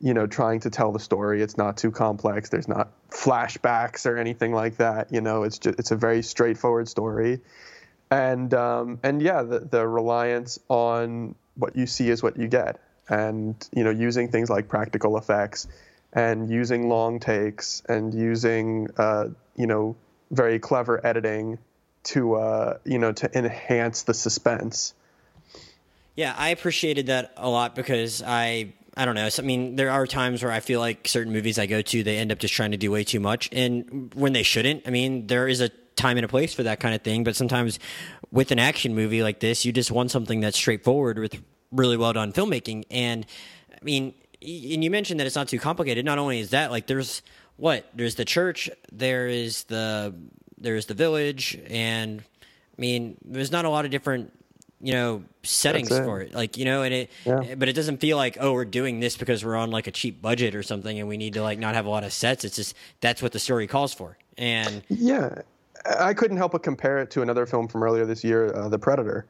[0.00, 1.42] you know trying to tell the story.
[1.42, 2.50] It's not too complex.
[2.50, 5.12] There's not flashbacks or anything like that.
[5.12, 7.40] You know, it's just it's a very straightforward story,
[8.10, 12.80] and um, and yeah, the the reliance on what you see is what you get,
[13.08, 15.66] and you know using things like practical effects,
[16.12, 19.96] and using long takes, and using uh, you know
[20.30, 21.58] very clever editing
[22.04, 24.94] to uh, you know to enhance the suspense.
[26.14, 29.28] Yeah, I appreciated that a lot because I I don't know.
[29.36, 32.18] I mean, there are times where I feel like certain movies I go to they
[32.18, 34.86] end up just trying to do way too much, and when they shouldn't.
[34.86, 37.36] I mean, there is a time and a place for that kind of thing, but
[37.36, 37.78] sometimes
[38.30, 42.12] with an action movie like this, you just want something that's straightforward with really well
[42.12, 42.84] done filmmaking.
[42.90, 43.26] And
[43.72, 46.04] I mean, and you mentioned that it's not too complicated.
[46.04, 47.22] Not only is that like there's
[47.56, 50.14] what there's the church, there is the
[50.58, 54.32] there's the village, and I mean, there's not a lot of different
[54.84, 56.02] you know settings it.
[56.02, 57.54] for it like you know and it Yeah.
[57.56, 60.20] but it doesn't feel like oh we're doing this because we're on like a cheap
[60.20, 62.56] budget or something and we need to like not have a lot of sets it's
[62.56, 65.42] just that's what the story calls for and Yeah,
[66.00, 68.78] I couldn't help but compare it to another film from earlier this year, uh, The
[68.78, 69.26] Predator.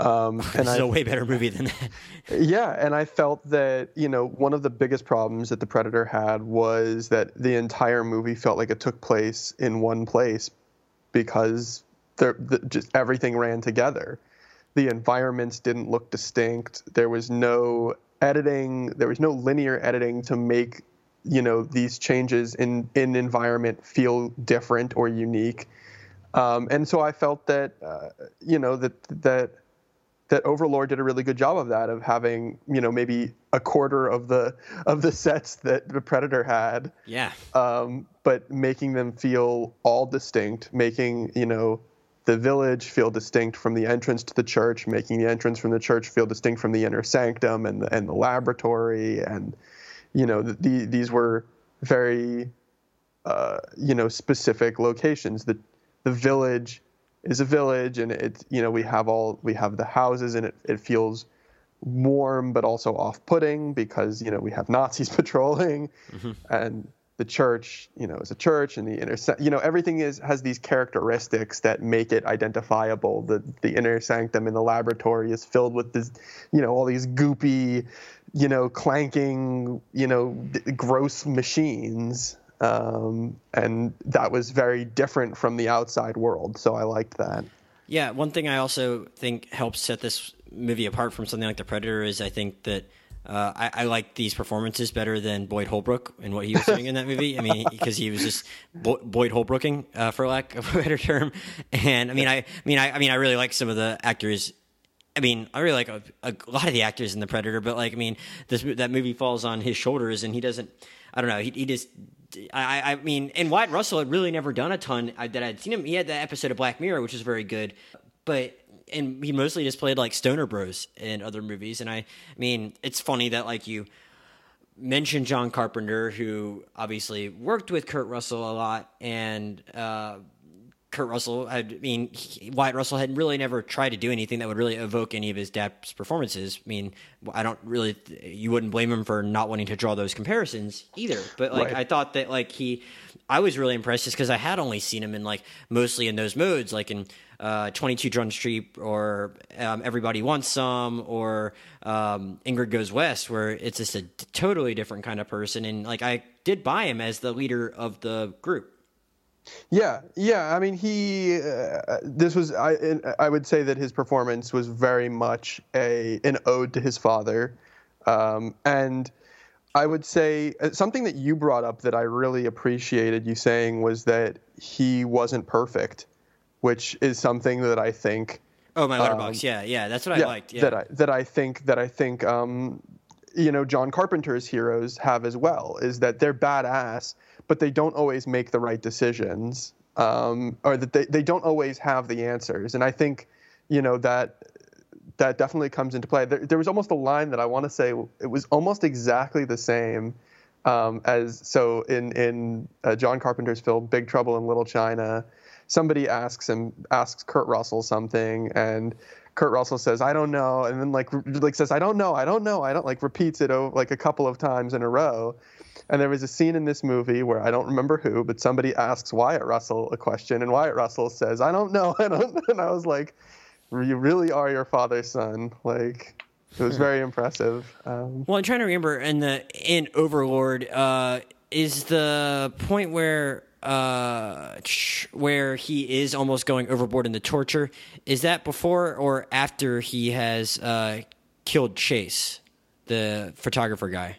[0.00, 1.90] Um, and this is a way better movie than that
[2.40, 6.04] yeah, and I felt that you know one of the biggest problems that The Predator
[6.04, 10.50] had was that the entire movie felt like it took place in one place
[11.12, 11.82] because
[12.16, 14.18] there the, just everything ran together.
[14.74, 16.82] The environments didn't look distinct.
[16.94, 18.86] There was no editing.
[18.86, 20.82] There was no linear editing to make
[21.24, 25.68] you know these changes in in environment feel different or unique.
[26.34, 28.08] Um, and so I felt that uh,
[28.40, 29.50] you know that that
[30.32, 33.60] that Overlord did a really good job of that, of having you know maybe a
[33.60, 39.12] quarter of the of the sets that the Predator had, yeah um, but making them
[39.12, 41.80] feel all distinct, making you know
[42.24, 45.78] the village feel distinct from the entrance to the church, making the entrance from the
[45.78, 49.54] church feel distinct from the inner sanctum and the, and the laboratory, and
[50.14, 51.44] you know the, the, these were
[51.82, 52.50] very
[53.26, 55.44] uh, you know specific locations.
[55.44, 55.58] The
[56.04, 56.80] the village
[57.24, 60.46] is a village, and it's you know we have all we have the houses, and
[60.46, 61.26] it, it feels
[61.80, 66.32] warm but also off-putting because you know we have Nazis patrolling, mm-hmm.
[66.50, 70.18] and the church you know is a church, and the inner you know everything is
[70.18, 73.22] has these characteristics that make it identifiable.
[73.22, 76.10] The the inner sanctum in the laboratory is filled with this
[76.52, 77.86] you know all these goopy
[78.32, 82.36] you know clanking you know d- gross machines.
[82.62, 87.44] Um, and that was very different from the outside world, so I liked that.
[87.88, 91.64] Yeah, one thing I also think helps set this movie apart from something like The
[91.64, 92.84] Predator is I think that
[93.26, 96.86] uh, I, I like these performances better than Boyd Holbrook and what he was doing
[96.86, 97.36] in that movie.
[97.36, 100.98] I mean, because he was just Bo- Boyd Holbrooking, uh, for lack of a better
[100.98, 101.32] term.
[101.72, 103.98] And I mean, I, I mean, I, I mean, I really like some of the
[104.04, 104.52] actors.
[105.16, 107.76] I mean, I really like a, a lot of the actors in The Predator, but
[107.76, 110.70] like, I mean, this that movie falls on his shoulders, and he doesn't.
[111.12, 111.40] I don't know.
[111.40, 111.88] He, he just.
[112.52, 115.72] I, I mean, and Wyatt Russell had really never done a ton that I'd seen
[115.72, 115.84] him.
[115.84, 117.74] He had that episode of Black Mirror, which was very good,
[118.24, 118.58] but
[118.92, 121.80] and he mostly just played like Stoner Bros in other movies.
[121.80, 122.04] And I, I
[122.36, 123.86] mean, it's funny that like you
[124.76, 130.16] mentioned John Carpenter, who obviously worked with Kurt Russell a lot, and uh,
[130.92, 134.46] Kurt Russell I mean, he, Wyatt Russell had really never tried to do anything that
[134.48, 136.60] would really evoke any of his dad's performances.
[136.64, 136.92] I mean,
[137.32, 141.20] I don't really, you wouldn't blame him for not wanting to draw those comparisons either.
[141.36, 141.76] But like, Right.
[141.76, 142.82] I thought that like he,
[143.28, 146.16] I was really impressed just because I had only seen him in like mostly in
[146.16, 147.06] those modes, like in
[147.40, 153.50] uh, 22 Jump Street or um, Everybody Wants Some or um, Ingrid Goes West, where
[153.50, 154.02] it's just a
[154.32, 155.64] totally different kind of person.
[155.64, 158.71] And like, I did buy him as the leader of the group.
[159.70, 160.54] Yeah, yeah.
[160.54, 161.40] I mean, he.
[161.40, 162.52] Uh, this was.
[162.52, 163.00] I.
[163.18, 167.54] I would say that his performance was very much a an ode to his father,
[168.06, 169.10] um, and
[169.74, 173.82] I would say uh, something that you brought up that I really appreciated you saying
[173.82, 176.06] was that he wasn't perfect,
[176.60, 178.40] which is something that I think.
[178.76, 179.28] Oh, my Letterboxd.
[179.28, 179.88] Um, yeah, yeah.
[179.88, 180.52] That's what yeah, I liked.
[180.52, 180.60] Yeah.
[180.62, 182.80] That I that I think that I think um,
[183.34, 187.14] you know John Carpenter's heroes have as well is that they're badass
[187.52, 191.76] but they don't always make the right decisions, um, or that they, they don't always
[191.76, 192.74] have the answers.
[192.74, 193.28] And I think,
[193.68, 194.36] you know, that
[195.18, 196.24] that definitely comes into play.
[196.24, 199.44] There, there was almost a line that I want to say it was almost exactly
[199.44, 200.14] the same
[200.64, 205.22] um, as so in in uh, John Carpenter's film Big Trouble in Little China.
[205.66, 208.94] Somebody asks him asks Kurt Russell something and.
[209.34, 212.26] Kurt Russell says, "I don't know," and then like like says, "I don't know, I
[212.26, 215.34] don't know, I don't," like repeats it like a couple of times in a row,
[215.88, 218.74] and there was a scene in this movie where I don't remember who, but somebody
[218.74, 222.60] asks Wyatt Russell a question, and Wyatt Russell says, "I don't know, I don't." And
[222.60, 223.14] I was like,
[223.70, 226.14] "You really are your father's son." Like,
[226.58, 227.74] it was very impressive.
[227.84, 233.44] Um, well, I'm trying to remember in the in Overlord uh, is the point where
[233.62, 234.56] uh,
[235.12, 237.70] where he is almost going overboard in the torture.
[238.06, 241.02] Is that before or after he has uh,
[241.44, 242.40] killed Chase,
[242.86, 244.18] the photographer guy?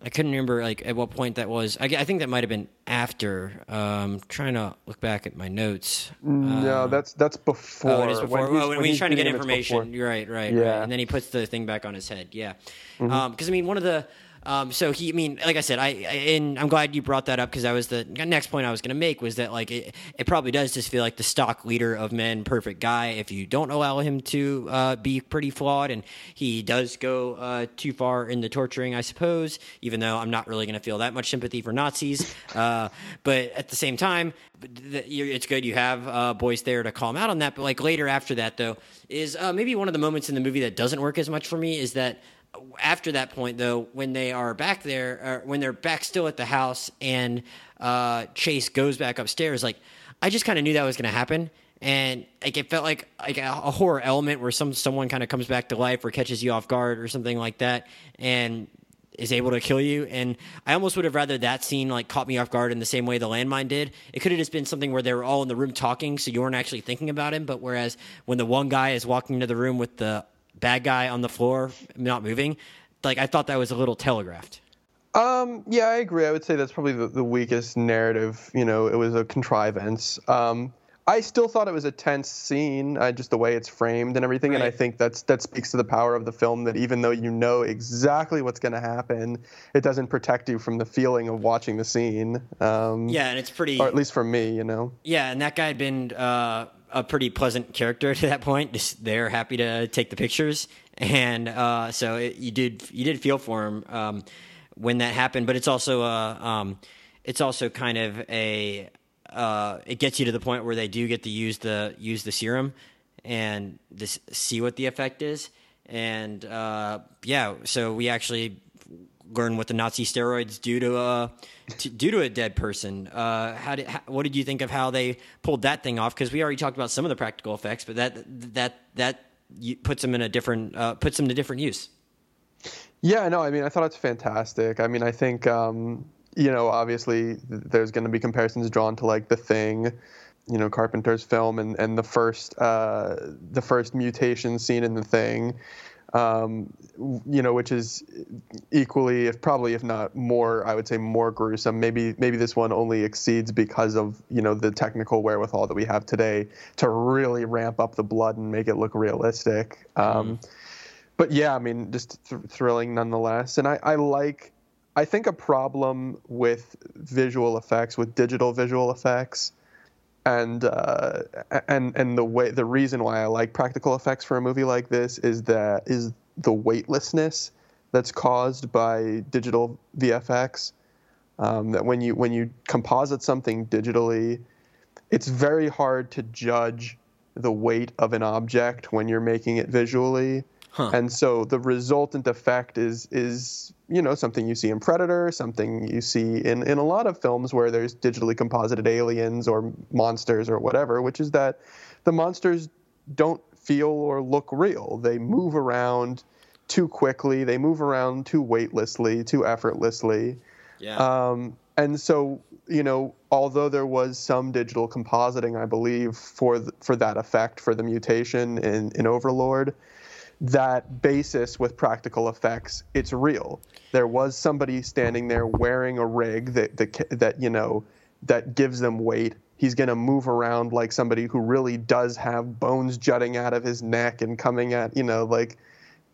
[0.00, 1.76] I couldn't remember like at what point that was.
[1.80, 3.64] I, I think that might have been after.
[3.68, 6.12] Um, trying to look back at my notes.
[6.22, 7.90] No, uh, that's that's before.
[7.90, 8.42] Oh, it is before.
[8.42, 9.92] When he's, oh, when, when he's, he's trying to get information.
[9.92, 10.60] You're right, right, yeah.
[10.60, 10.82] right.
[10.82, 12.28] And then he puts the thing back on his head.
[12.30, 12.54] Yeah.
[12.98, 13.12] Because mm-hmm.
[13.12, 14.06] um, I mean, one of the
[14.44, 15.90] um, so he, I mean, like I said, I, I
[16.36, 18.80] and I'm glad you brought that up because that was the next point I was
[18.80, 21.64] going to make was that like it, it probably does just feel like the stock
[21.64, 23.08] leader of men, perfect guy.
[23.08, 26.02] If you don't allow him to uh, be pretty flawed, and
[26.34, 29.58] he does go uh, too far in the torturing, I suppose.
[29.82, 32.88] Even though I'm not really going to feel that much sympathy for Nazis, uh,
[33.24, 37.16] but at the same time, it's good you have uh, Boyce there to call him
[37.16, 37.54] out on that.
[37.54, 38.76] But like later after that, though,
[39.08, 41.46] is uh, maybe one of the moments in the movie that doesn't work as much
[41.46, 42.20] for me is that
[42.80, 46.44] after that point, though, when they are back there, when they're back still at the
[46.44, 47.42] house, and
[47.80, 49.76] uh, Chase goes back upstairs, like
[50.22, 53.08] I just kind of knew that was going to happen, and like it felt like
[53.20, 56.10] like a, a horror element where some someone kind of comes back to life or
[56.10, 57.86] catches you off guard or something like that,
[58.18, 58.66] and
[59.18, 60.04] is able to kill you.
[60.04, 62.86] And I almost would have rather that scene like caught me off guard in the
[62.86, 63.92] same way the landmine did.
[64.12, 66.30] It could have just been something where they were all in the room talking, so
[66.30, 67.44] you weren't actually thinking about him.
[67.44, 70.24] But whereas when the one guy is walking into the room with the
[70.58, 72.56] bad guy on the floor not moving.
[73.04, 74.60] Like I thought that was a little telegraphed.
[75.14, 76.26] Um, yeah, I agree.
[76.26, 78.50] I would say that's probably the, the weakest narrative.
[78.54, 80.18] You know, it was a contrivance.
[80.28, 80.72] Um,
[81.08, 84.24] I still thought it was a tense scene, uh, just the way it's framed and
[84.24, 84.50] everything.
[84.50, 84.56] Right.
[84.56, 86.64] And I think that's that speaks to the power of the film.
[86.64, 89.38] That even though you know exactly what's going to happen,
[89.74, 92.42] it doesn't protect you from the feeling of watching the scene.
[92.60, 94.92] Um, yeah, and it's pretty, or at least for me, you know.
[95.02, 98.72] Yeah, and that guy had been uh, a pretty pleasant character to that point.
[98.72, 103.20] Just they're happy to take the pictures, and uh, so it, you did you did
[103.20, 104.24] feel for him um,
[104.74, 105.46] when that happened.
[105.46, 106.78] But it's also a um,
[107.24, 108.88] it's also kind of a
[109.30, 112.22] uh, it gets you to the point where they do get to use the use
[112.22, 112.72] the serum
[113.24, 113.78] and
[114.32, 115.50] see what the effect is.
[115.86, 118.60] And uh, yeah, so we actually
[119.32, 121.32] learn what the Nazi steroids do to a
[121.78, 123.08] to, do to a dead person.
[123.08, 126.14] Uh, how did how, what did you think of how they pulled that thing off?
[126.14, 129.24] Because we already talked about some of the practical effects, but that that that
[129.82, 131.88] puts them in a different uh, puts them to different use.
[133.00, 134.80] Yeah, no, I mean, I thought it's fantastic.
[134.80, 136.04] I mean, I think um,
[136.36, 139.92] you know, obviously, there's going to be comparisons drawn to like the thing
[140.50, 143.16] you know Carpenter's film and and the first uh,
[143.52, 145.54] the first mutation scene in the thing
[146.14, 148.02] um, you know, which is
[148.72, 151.80] equally, if probably if not more, I would say more gruesome.
[151.80, 155.84] Maybe maybe this one only exceeds because of you know the technical wherewithal that we
[155.84, 159.86] have today to really ramp up the blood and make it look realistic.
[159.96, 160.48] Um, mm.
[161.18, 163.58] But yeah, I mean, just th- thrilling nonetheless.
[163.58, 164.52] And I, I like,
[164.96, 169.52] I think a problem with visual effects, with digital visual effects,
[170.24, 171.22] and uh,
[171.68, 174.88] and and the way the reason why I like practical effects for a movie like
[174.88, 177.50] this is that is the weightlessness
[177.92, 180.72] that's caused by digital VFX.
[181.38, 184.40] Um, that when you when you composite something digitally,
[185.10, 186.98] it's very hard to judge
[187.34, 190.42] the weight of an object when you're making it visually.
[190.78, 190.90] Huh.
[190.94, 195.92] And so the resultant effect is is you know something you see in Predator, something
[195.92, 200.48] you see in in a lot of films where there's digitally composited aliens or monsters
[200.48, 201.58] or whatever, which is that
[202.04, 202.68] the monsters
[203.12, 204.98] don't feel or look real.
[204.98, 206.22] They move around
[206.68, 207.42] too quickly.
[207.42, 210.38] They move around too weightlessly, too effortlessly.
[210.78, 210.96] Yeah.
[210.96, 216.70] Um, and so you know, although there was some digital compositing, I believe, for th-
[216.80, 219.74] for that effect for the mutation in in Overlord,
[220.40, 223.60] that basis with practical effects, it's real.
[223.92, 227.84] There was somebody standing there wearing a rig that that, that you know
[228.22, 229.34] that gives them weight.
[229.56, 233.64] He's going to move around like somebody who really does have bones jutting out of
[233.64, 235.56] his neck and coming at you know like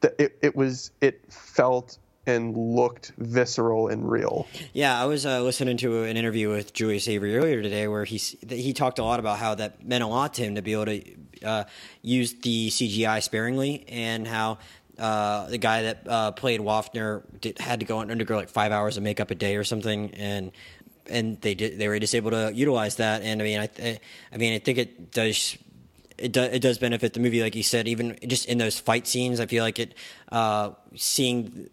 [0.00, 4.46] the, it, it was it felt and looked visceral and real.
[4.72, 8.16] Yeah, I was uh, listening to an interview with Julius Avery earlier today where he
[8.16, 10.87] he talked a lot about how that meant a lot to him to be able
[10.87, 11.02] to
[11.42, 11.64] uh,
[12.02, 14.58] use the CGI sparingly and how
[14.98, 18.72] uh, the guy that uh, played Wafner did, had to go and undergo like five
[18.72, 20.52] hours of makeup a day or something, and
[21.06, 23.22] and they did they were just able to utilize that.
[23.22, 23.98] And I mean, I
[24.32, 25.58] I mean, I think it does
[26.16, 29.06] it, do, it does benefit the movie, like you said, even just in those fight
[29.06, 29.40] scenes.
[29.40, 29.94] I feel like it,
[30.30, 31.68] uh, seeing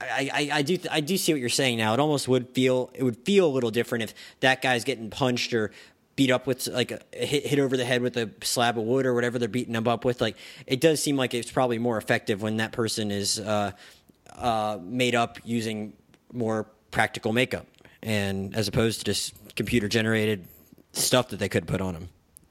[0.00, 1.94] I, I, I, do I do see what you're saying now.
[1.94, 5.52] It almost would feel it would feel a little different if that guy's getting punched
[5.54, 5.70] or
[6.16, 9.06] beat up with like a, hit hit over the head with a slab of wood
[9.06, 10.20] or whatever they're beating him up with.
[10.20, 13.72] Like it does seem like it's probably more effective when that person is uh,
[14.36, 15.92] uh, made up using
[16.32, 17.66] more practical makeup
[18.02, 20.46] and as opposed to just computer generated
[20.92, 22.08] stuff that they could put on him.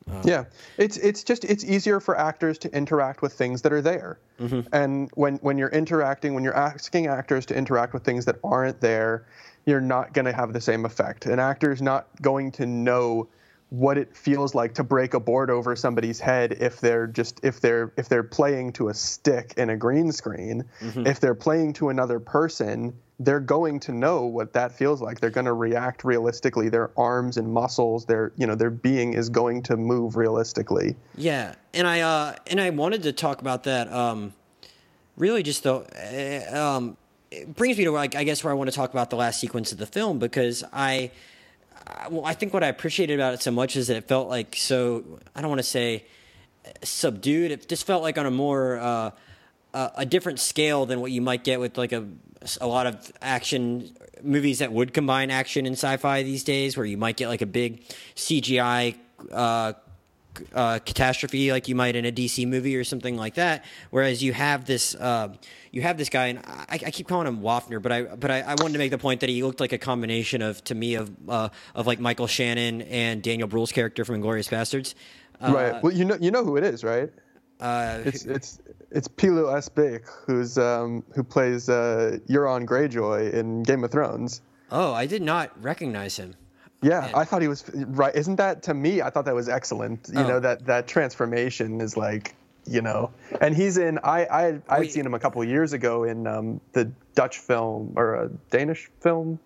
[0.10, 0.44] Uh, yeah,
[0.78, 4.62] it's it's just it's easier for actors to interact with things that are there, mm-hmm.
[4.72, 8.80] and when when you're interacting, when you're asking actors to interact with things that aren't
[8.82, 9.26] there,
[9.66, 11.26] you're not going to have the same effect.
[11.26, 13.28] An actor is not going to know
[13.70, 17.60] what it feels like to break a board over somebody's head if they're just if
[17.62, 20.64] they're if they're playing to a stick in a green screen.
[20.82, 21.08] Mm-hmm.
[21.08, 25.20] If they're playing to another person, they're going to know what that feels like.
[25.20, 26.70] They're going to react realistically.
[26.70, 30.96] Their arms and muscles, their you know, their being is going to move realistically.
[31.16, 33.92] Yeah, and I uh, and I wanted to talk about that.
[33.92, 34.34] Um,
[35.18, 36.98] really, just though, uh, um,
[37.32, 39.40] it brings me to like I guess where I want to talk about the last
[39.40, 41.12] sequence of the film because I.
[42.10, 44.56] Well, I think what I appreciated about it so much is that it felt like
[44.56, 45.20] so.
[45.36, 46.06] I don't want to say
[46.84, 47.52] subdued.
[47.52, 49.12] It just felt like on a more uh,
[49.74, 52.08] a different scale than what you might get with like a
[52.62, 56.98] a lot of action movies that would combine action and sci-fi these days, where you
[56.98, 57.84] might get like a big
[58.16, 58.96] CGI
[59.32, 59.74] uh,
[60.54, 63.66] uh, catastrophe, like you might in a DC movie or something like that.
[63.90, 65.36] Whereas you have this, uh,
[65.72, 68.42] you have this guy, and I, I, keep calling him Wafner, but I, but I,
[68.42, 70.96] I, wanted to make the point that he looked like a combination of, to me,
[70.96, 74.94] of, uh, of like Michael Shannon and Daniel Bruhl's character from Inglourious Basterds.
[75.42, 75.82] right.
[75.84, 77.10] Well, you know, you know who it is, right?
[77.60, 78.60] Uh, it's it's
[78.92, 84.42] it's Pilou Asbæk, who's um, who plays uh, Euron Greyjoy in Game of Thrones.
[84.72, 86.36] Oh, I did not recognize him.
[86.86, 87.12] Yeah, Man.
[87.16, 88.14] I thought he was right.
[88.14, 89.02] Isn't that to me?
[89.02, 90.08] I thought that was excellent.
[90.14, 90.28] You oh.
[90.28, 92.36] know that that transformation is like
[92.68, 93.98] you know, and he's in.
[94.04, 98.14] I I I'd seen him a couple years ago in um, the Dutch film or
[98.14, 99.40] a Danish film,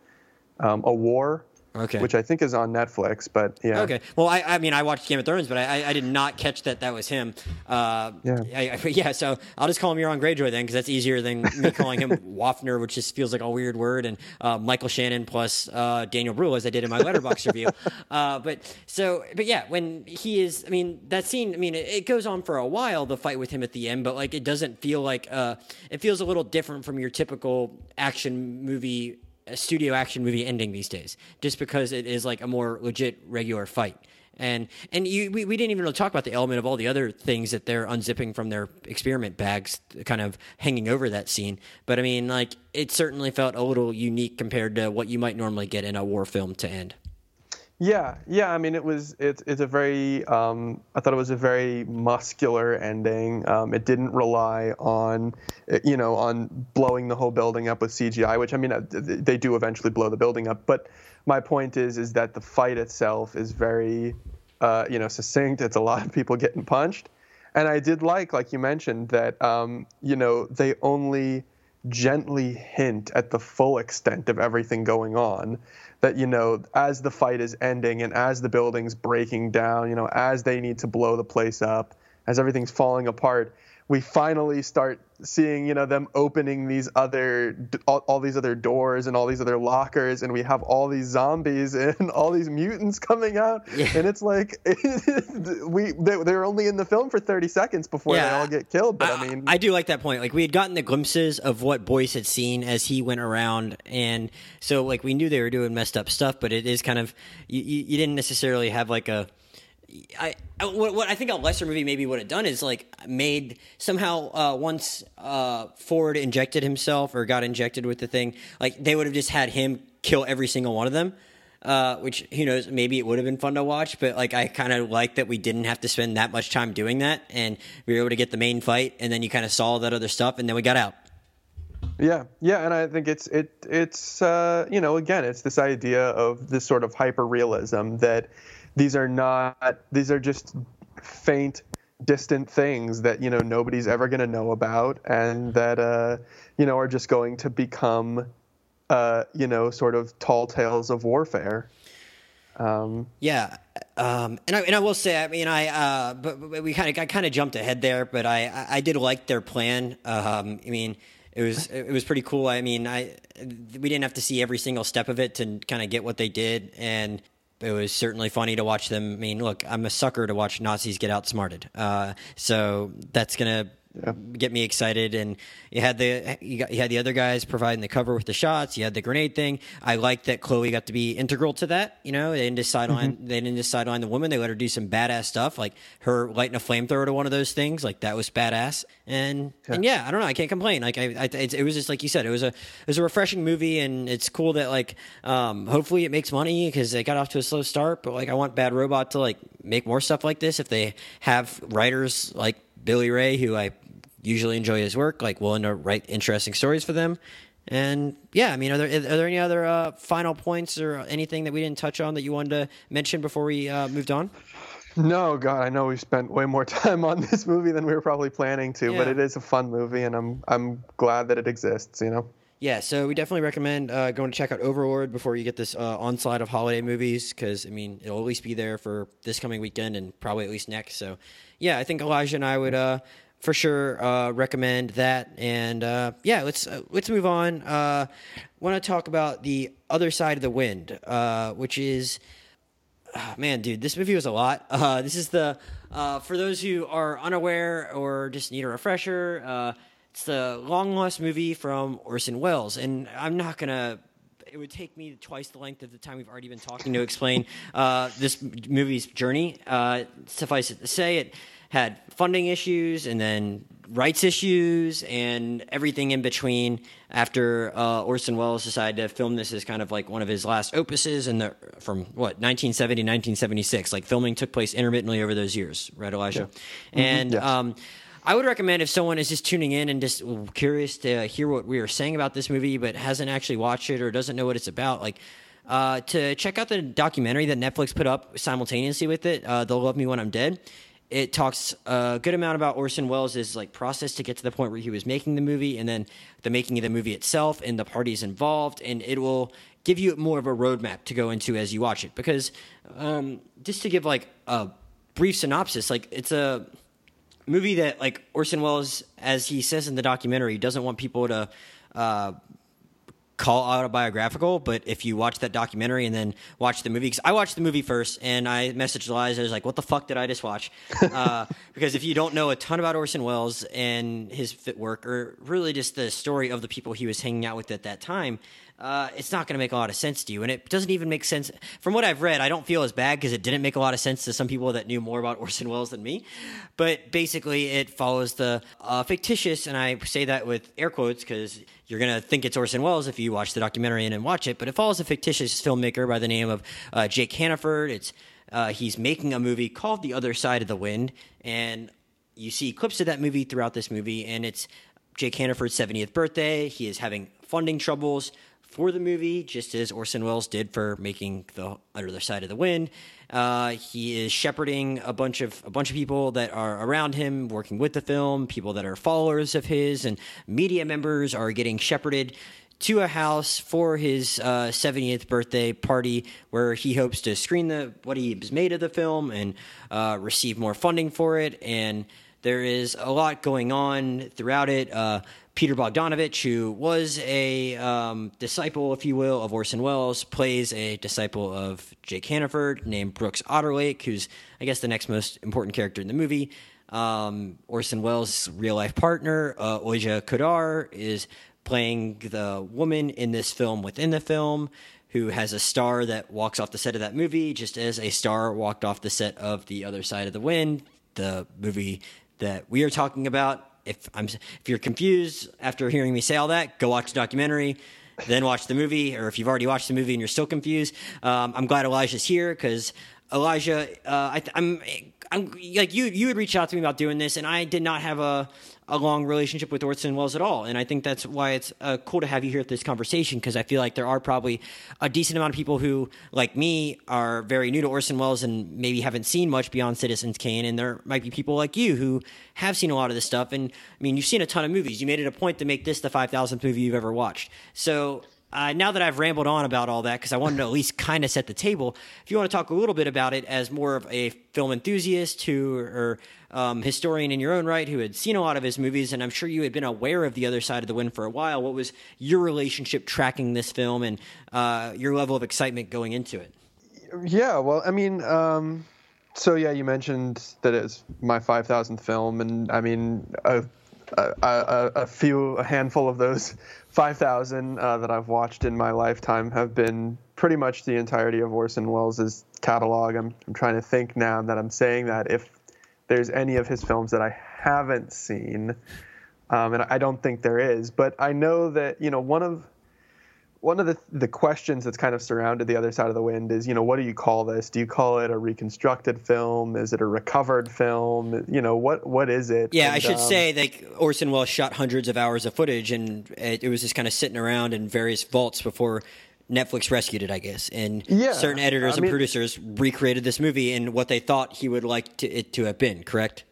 [0.60, 1.46] um, A War
[1.80, 2.00] Okay.
[2.00, 3.82] Which I think is on Netflix, but yeah.
[3.82, 4.02] Okay.
[4.16, 6.64] Well, I, I mean, I watched Game of Thrones, but I, I did not catch
[6.64, 7.34] that that was him.
[7.68, 8.44] Uh, yeah.
[8.54, 9.12] I, I, yeah.
[9.12, 12.12] So I'll just call him Euron Greyjoy then, because that's easier than me calling him
[12.18, 16.34] Wafner, which just feels like a weird word, and uh, Michael Shannon plus uh, Daniel
[16.34, 17.70] Bruhl, as I did in my Letterboxd review.
[18.12, 21.88] Uh, but so, but yeah, when he is, I mean, that scene, I mean, it,
[21.88, 24.34] it, goes on for a while, the fight with him at the end, but like
[24.34, 25.56] it doesn't feel like, uh,
[25.92, 29.20] it feels a little different from your typical action movie
[29.52, 33.22] a studio action movie ending these days, just because it is like a more legit
[33.28, 33.98] regular fight.
[34.38, 36.88] And and you, we, we didn't even really talk about the element of all the
[36.88, 41.60] other things that they're unzipping from their experiment bags, kind of hanging over that scene.
[41.86, 45.36] But I mean, like it certainly felt a little unique compared to what you might
[45.36, 46.96] normally get in a war film to end.
[47.82, 48.52] Yeah, yeah.
[48.52, 51.86] I mean, it was it's it's a very um, I thought it was a very
[51.86, 53.48] muscular ending.
[53.48, 55.34] Um, it didn't rely on
[55.86, 59.38] you know on blowing the whole building up with CGI, which I mean uh, they
[59.38, 60.66] do eventually blow the building up.
[60.66, 60.88] But
[61.26, 64.14] my point is is that the fight itself is very
[64.60, 65.62] uh, you know succinct.
[65.62, 67.08] It's a lot of people getting punched,
[67.56, 71.46] and I did like like you mentioned that um, you know they only
[71.88, 75.58] gently hint at the full extent of everything going on
[76.02, 79.96] that you know as the fight is ending and as the building's breaking down you
[79.96, 81.96] know as they need to blow the place up
[82.28, 83.56] as everything's falling apart
[83.90, 89.06] we finally start seeing you know them opening these other all, all, these other doors
[89.08, 93.00] and all these other lockers and we have all these zombies and all these mutants
[93.00, 93.92] coming out yeah.
[93.96, 94.56] and it's like
[95.68, 98.30] we they, they're only in the film for 30 seconds before yeah.
[98.30, 100.44] they all get killed but I, I, mean I do like that point like we
[100.44, 104.86] had gotten the glimpses of what Boyce had seen as he went around and so
[104.86, 107.14] like we knew they were doing messed up stuff but it is kind of
[107.48, 109.28] you, you didn't necessarily have like a
[110.20, 113.60] I, what, what, I think a lesser movie maybe would have done is like made
[113.78, 118.96] somehow uh, once uh, Ford injected himself or got injected with the thing, like they
[118.96, 121.14] would have just had him kill every single one of them.
[121.62, 124.48] uh, which who knows, maybe it would have been fun to watch, but like I
[124.48, 127.58] kind of like that we didn't have to spend that much time doing that, and
[127.86, 129.94] we were able to get the main fight, and then you kind of saw that
[129.94, 130.96] other stuff, and then we got out.
[131.98, 136.10] Yeah, yeah, and I think it's it it's uh, you know again it's this idea
[136.10, 138.30] of this sort of hyper realism that
[138.76, 140.56] these are not these are just
[141.02, 141.64] faint
[142.06, 146.18] distant things that you know nobody's ever going to know about and that uh,
[146.58, 148.26] you know are just going to become
[148.90, 151.70] uh, you know, sort of tall tales of warfare.
[152.58, 153.58] Um, yeah,
[153.96, 156.90] um, and I and I will say, I mean, I uh, but, but we kind
[156.90, 159.98] of I kind of jumped ahead there, but I I did like their plan.
[160.04, 160.98] Um, I mean,
[161.32, 162.48] it was it was pretty cool.
[162.48, 165.82] I mean, I we didn't have to see every single step of it to kind
[165.84, 167.22] of get what they did, and
[167.62, 169.14] it was certainly funny to watch them.
[169.14, 173.72] I mean, look, I'm a sucker to watch Nazis get outsmarted, uh, so that's gonna
[173.96, 174.14] yeah.
[174.34, 175.16] get me excited.
[175.16, 175.38] And
[175.72, 178.34] you had the you, got, you had the other guys providing the cover with the
[178.34, 178.78] shots.
[178.78, 179.60] You had the grenade thing.
[179.82, 182.00] I like that Chloe got to be integral to that.
[182.04, 183.28] You know, they didn't just sideline mm-hmm.
[183.28, 184.30] they didn't just sideline the woman.
[184.30, 187.32] They let her do some badass stuff, like her lighting a flamethrower to one of
[187.32, 187.84] those things.
[187.84, 188.86] Like that was badass.
[189.08, 189.76] And yeah.
[189.76, 190.28] and yeah, I don't know.
[190.28, 190.82] I can't complain.
[190.82, 192.26] Like I, I it, it, was just like you said.
[192.26, 196.06] It was a it was a refreshing movie, and it's cool that like um, hopefully
[196.06, 198.04] it makes money because they got off to a slow start.
[198.04, 200.96] But like I want Bad Robot to like make more stuff like this if they
[201.22, 203.72] have writers like Billy Ray, who I
[204.22, 207.18] usually enjoy his work, like willing to write interesting stories for them.
[207.68, 211.44] And yeah, I mean, are there are there any other uh, final points or anything
[211.44, 214.32] that we didn't touch on that you wanted to mention before we uh, moved on?
[214.96, 218.02] No, God, I know we spent way more time on this movie than we were
[218.02, 218.98] probably planning to, yeah.
[218.98, 222.02] but it is a fun movie, and I'm I'm glad that it exists.
[222.02, 222.30] You know.
[222.62, 225.76] Yeah, so we definitely recommend uh, going to check out Overlord before you get this
[225.76, 229.40] uh, onslaught of holiday movies because I mean it'll at least be there for this
[229.40, 230.98] coming weekend and probably at least next.
[230.98, 231.18] So,
[231.58, 233.00] yeah, I think Elijah and I would uh,
[233.40, 235.32] for sure uh, recommend that.
[235.38, 237.62] And uh, yeah, let's uh, let's move on.
[237.62, 238.08] Uh,
[238.60, 242.20] Want to talk about the other side of the wind, uh, which is.
[243.16, 244.68] Oh, man, dude, this movie was a lot.
[244.70, 245.58] Uh, this is the
[245.90, 249.76] for those who are unaware or just need a refresher.
[250.12, 254.00] It's the long lost movie from Orson Welles, and I'm not gonna
[254.52, 257.02] it would take me twice the length of the time we've already been talking to
[257.02, 259.60] explain uh, this movie's journey.
[259.68, 261.36] Uh, suffice it to say, it
[261.70, 266.80] had funding issues and then rights issues and everything in between
[267.12, 270.46] after uh, Orson Welles decided to film this as kind of like one of his
[270.46, 275.56] last opuses and the from what 1970 1976 like filming took place intermittently over those
[275.56, 276.50] years right Elijah
[276.94, 277.04] yeah.
[277.04, 277.46] and mm-hmm.
[277.46, 277.76] um,
[278.24, 280.22] I would recommend if someone is just tuning in and just
[280.54, 284.02] curious to hear what we are saying about this movie but hasn't actually watched it
[284.02, 285.20] or doesn't know what it's about like
[285.68, 289.80] uh, to check out the documentary that Netflix put up simultaneously with it, uh, "They'll
[289.80, 290.60] Love Me When I'm Dead."
[291.10, 294.72] it talks a good amount about Orson Welles' like process to get to the point
[294.72, 296.06] where he was making the movie, and then
[296.44, 299.52] the making of the movie itself, and the parties involved, and it will
[299.84, 302.14] give you more of a roadmap to go into as you watch it.
[302.14, 302.52] Because
[302.98, 304.70] um, just to give like a
[305.16, 306.68] brief synopsis, like it's a
[307.46, 311.50] movie that like Orson Welles, as he says in the documentary, doesn't want people to
[311.96, 312.34] uh,
[313.40, 317.32] call autobiographical, but if you watch that documentary and then watch the movie, because I
[317.32, 320.18] watched the movie first and I messaged Elijah, I was like, what the fuck did
[320.18, 320.72] I just watch?
[321.02, 325.06] Uh, because if you don't know a ton about Orson Welles and his fit work,
[325.06, 328.02] or really just the story of the people he was hanging out with at that
[328.02, 328.40] time,
[328.80, 330.42] uh, it's not going to make a lot of sense to you.
[330.42, 331.52] And it doesn't even make sense.
[331.82, 333.94] From what I've read, I don't feel as bad because it didn't make a lot
[333.94, 336.24] of sense to some people that knew more about Orson Welles than me.
[336.78, 341.60] But basically, it follows the uh, fictitious, and I say that with air quotes because
[341.88, 344.58] you're going to think it's Orson Welles if you watch the documentary and watch it.
[344.58, 346.64] But it follows a fictitious filmmaker by the name of
[346.94, 347.92] uh, Jake Hannaford.
[347.92, 348.14] It's
[348.52, 351.12] uh, he's making a movie called The Other Side of the Wind,
[351.42, 351.92] and
[352.36, 354.68] you see clips of that movie throughout this movie, and it's
[355.18, 356.70] Jake Hannaford's 70th birthday.
[356.70, 358.32] He is having funding troubles
[358.72, 362.56] for the movie, just as Orson Welles did for making the Other Side of the
[362.56, 362.90] Wind.
[363.30, 367.48] Uh, he is shepherding a bunch of a bunch of people that are around him,
[367.48, 368.48] working with the film.
[368.48, 372.36] People that are followers of his and media members are getting shepherded
[372.80, 377.94] to a house for his uh, 70th birthday party, where he hopes to screen the
[378.04, 379.54] what he has made of the film and
[379.92, 381.62] uh, receive more funding for it.
[381.62, 382.06] And
[382.42, 384.94] there is a lot going on throughout it.
[385.60, 390.96] Peter Bogdanovich, who was a um, disciple, if you will, of Orson Welles, plays a
[390.96, 394.30] disciple of Jake Hannaford named Brooks Otterlake, who's,
[394.62, 396.52] I guess, the next most important character in the movie.
[396.88, 401.28] Um, Orson Welles' real life partner, uh, Oja Kodar, is
[401.66, 404.70] playing the woman in this film within the film
[405.10, 408.12] who has a star that walks off the set of that movie, just as a
[408.12, 410.84] star walked off the set of The Other Side of the Wind,
[411.16, 412.02] the movie
[412.38, 416.48] that we are talking about if I'm if you're confused after hearing me say all
[416.50, 417.76] that, go watch the documentary.
[418.28, 420.94] then watch the movie, or if you've already watched the movie and you're still confused,
[421.24, 422.92] um, I'm glad Elijah's here because
[423.32, 424.82] Elijah, uh, I, am
[425.32, 426.06] I'm like you.
[426.06, 428.50] You had reached out to me about doing this, and I did not have a
[428.90, 430.66] a long relationship with Orson Welles at all.
[430.66, 433.40] And I think that's why it's uh, cool to have you here at this conversation
[433.40, 434.60] because I feel like there are probably
[435.00, 438.78] a decent amount of people who, like me, are very new to Orson Welles and
[438.78, 440.66] maybe haven't seen much beyond Citizens Kane.
[440.66, 442.22] And there might be people like you who
[442.56, 443.52] have seen a lot of this stuff.
[443.52, 445.00] And I mean, you've seen a ton of movies.
[445.00, 447.52] You made it a point to make this the 5,000th movie you've ever watched.
[447.74, 450.72] So uh, now that I've rambled on about all that, because I wanted to at
[450.72, 453.34] least kind of set the table, if you want to talk a little bit about
[453.34, 456.20] it as more of a film enthusiast who, or
[456.52, 459.22] um, historian in your own right, who had seen a lot of his movies, and
[459.22, 461.30] I'm sure you had been aware of the other side of the wind for a
[461.30, 461.62] while.
[461.62, 464.20] What was your relationship tracking this film and
[464.52, 466.54] uh, your level of excitement going into it?
[467.24, 468.86] Yeah, well, I mean, um,
[469.36, 473.32] so yeah, you mentioned that it's my 5,000th film, and I mean,
[474.18, 476.56] a, a, few, a handful of those
[476.90, 481.54] 5,000 uh, that I've watched in my lifetime have been pretty much the entirety of
[481.54, 483.16] Orson Welles' catalog.
[483.16, 485.50] I'm, I'm trying to think now that I'm saying that if
[486.08, 488.76] there's any of his films that I haven't seen,
[489.50, 492.66] um, and I don't think there is, but I know that you know one of
[493.62, 496.52] one of the the questions that's kind of surrounded the other side of the wind
[496.52, 497.70] is you know what do you call this?
[497.70, 499.76] Do you call it a reconstructed film?
[499.76, 501.46] Is it a recovered film?
[501.50, 502.74] You know what what is it?
[502.74, 505.92] Yeah, and, I should um, say like Orson Welles shot hundreds of hours of footage,
[505.92, 509.04] and it, it was just kind of sitting around in various vaults before
[509.52, 513.42] Netflix rescued it, I guess, and yeah, certain editors I and mean, producers recreated this
[513.42, 516.04] movie in what they thought he would like to, it to have been.
[516.04, 516.46] Correct?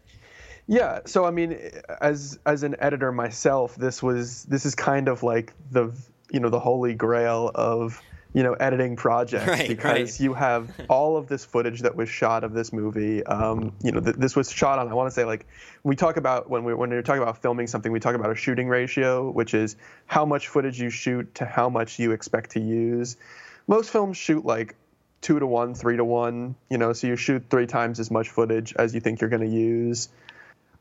[0.67, 0.99] Yeah.
[1.05, 1.57] So I mean,
[2.01, 5.93] as as an editor myself, this was this is kind of like the
[6.31, 8.01] you know the holy grail of
[8.33, 10.19] you know editing projects right, because right.
[10.19, 13.23] you have all of this footage that was shot of this movie.
[13.25, 14.87] Um, you know, th- this was shot on.
[14.87, 15.47] I want to say like
[15.83, 18.35] we talk about when we when we're talking about filming something, we talk about a
[18.35, 19.75] shooting ratio, which is
[20.05, 23.17] how much footage you shoot to how much you expect to use.
[23.67, 24.75] Most films shoot like
[25.21, 26.55] two to one, three to one.
[26.69, 29.49] You know, so you shoot three times as much footage as you think you're going
[29.49, 30.09] to use.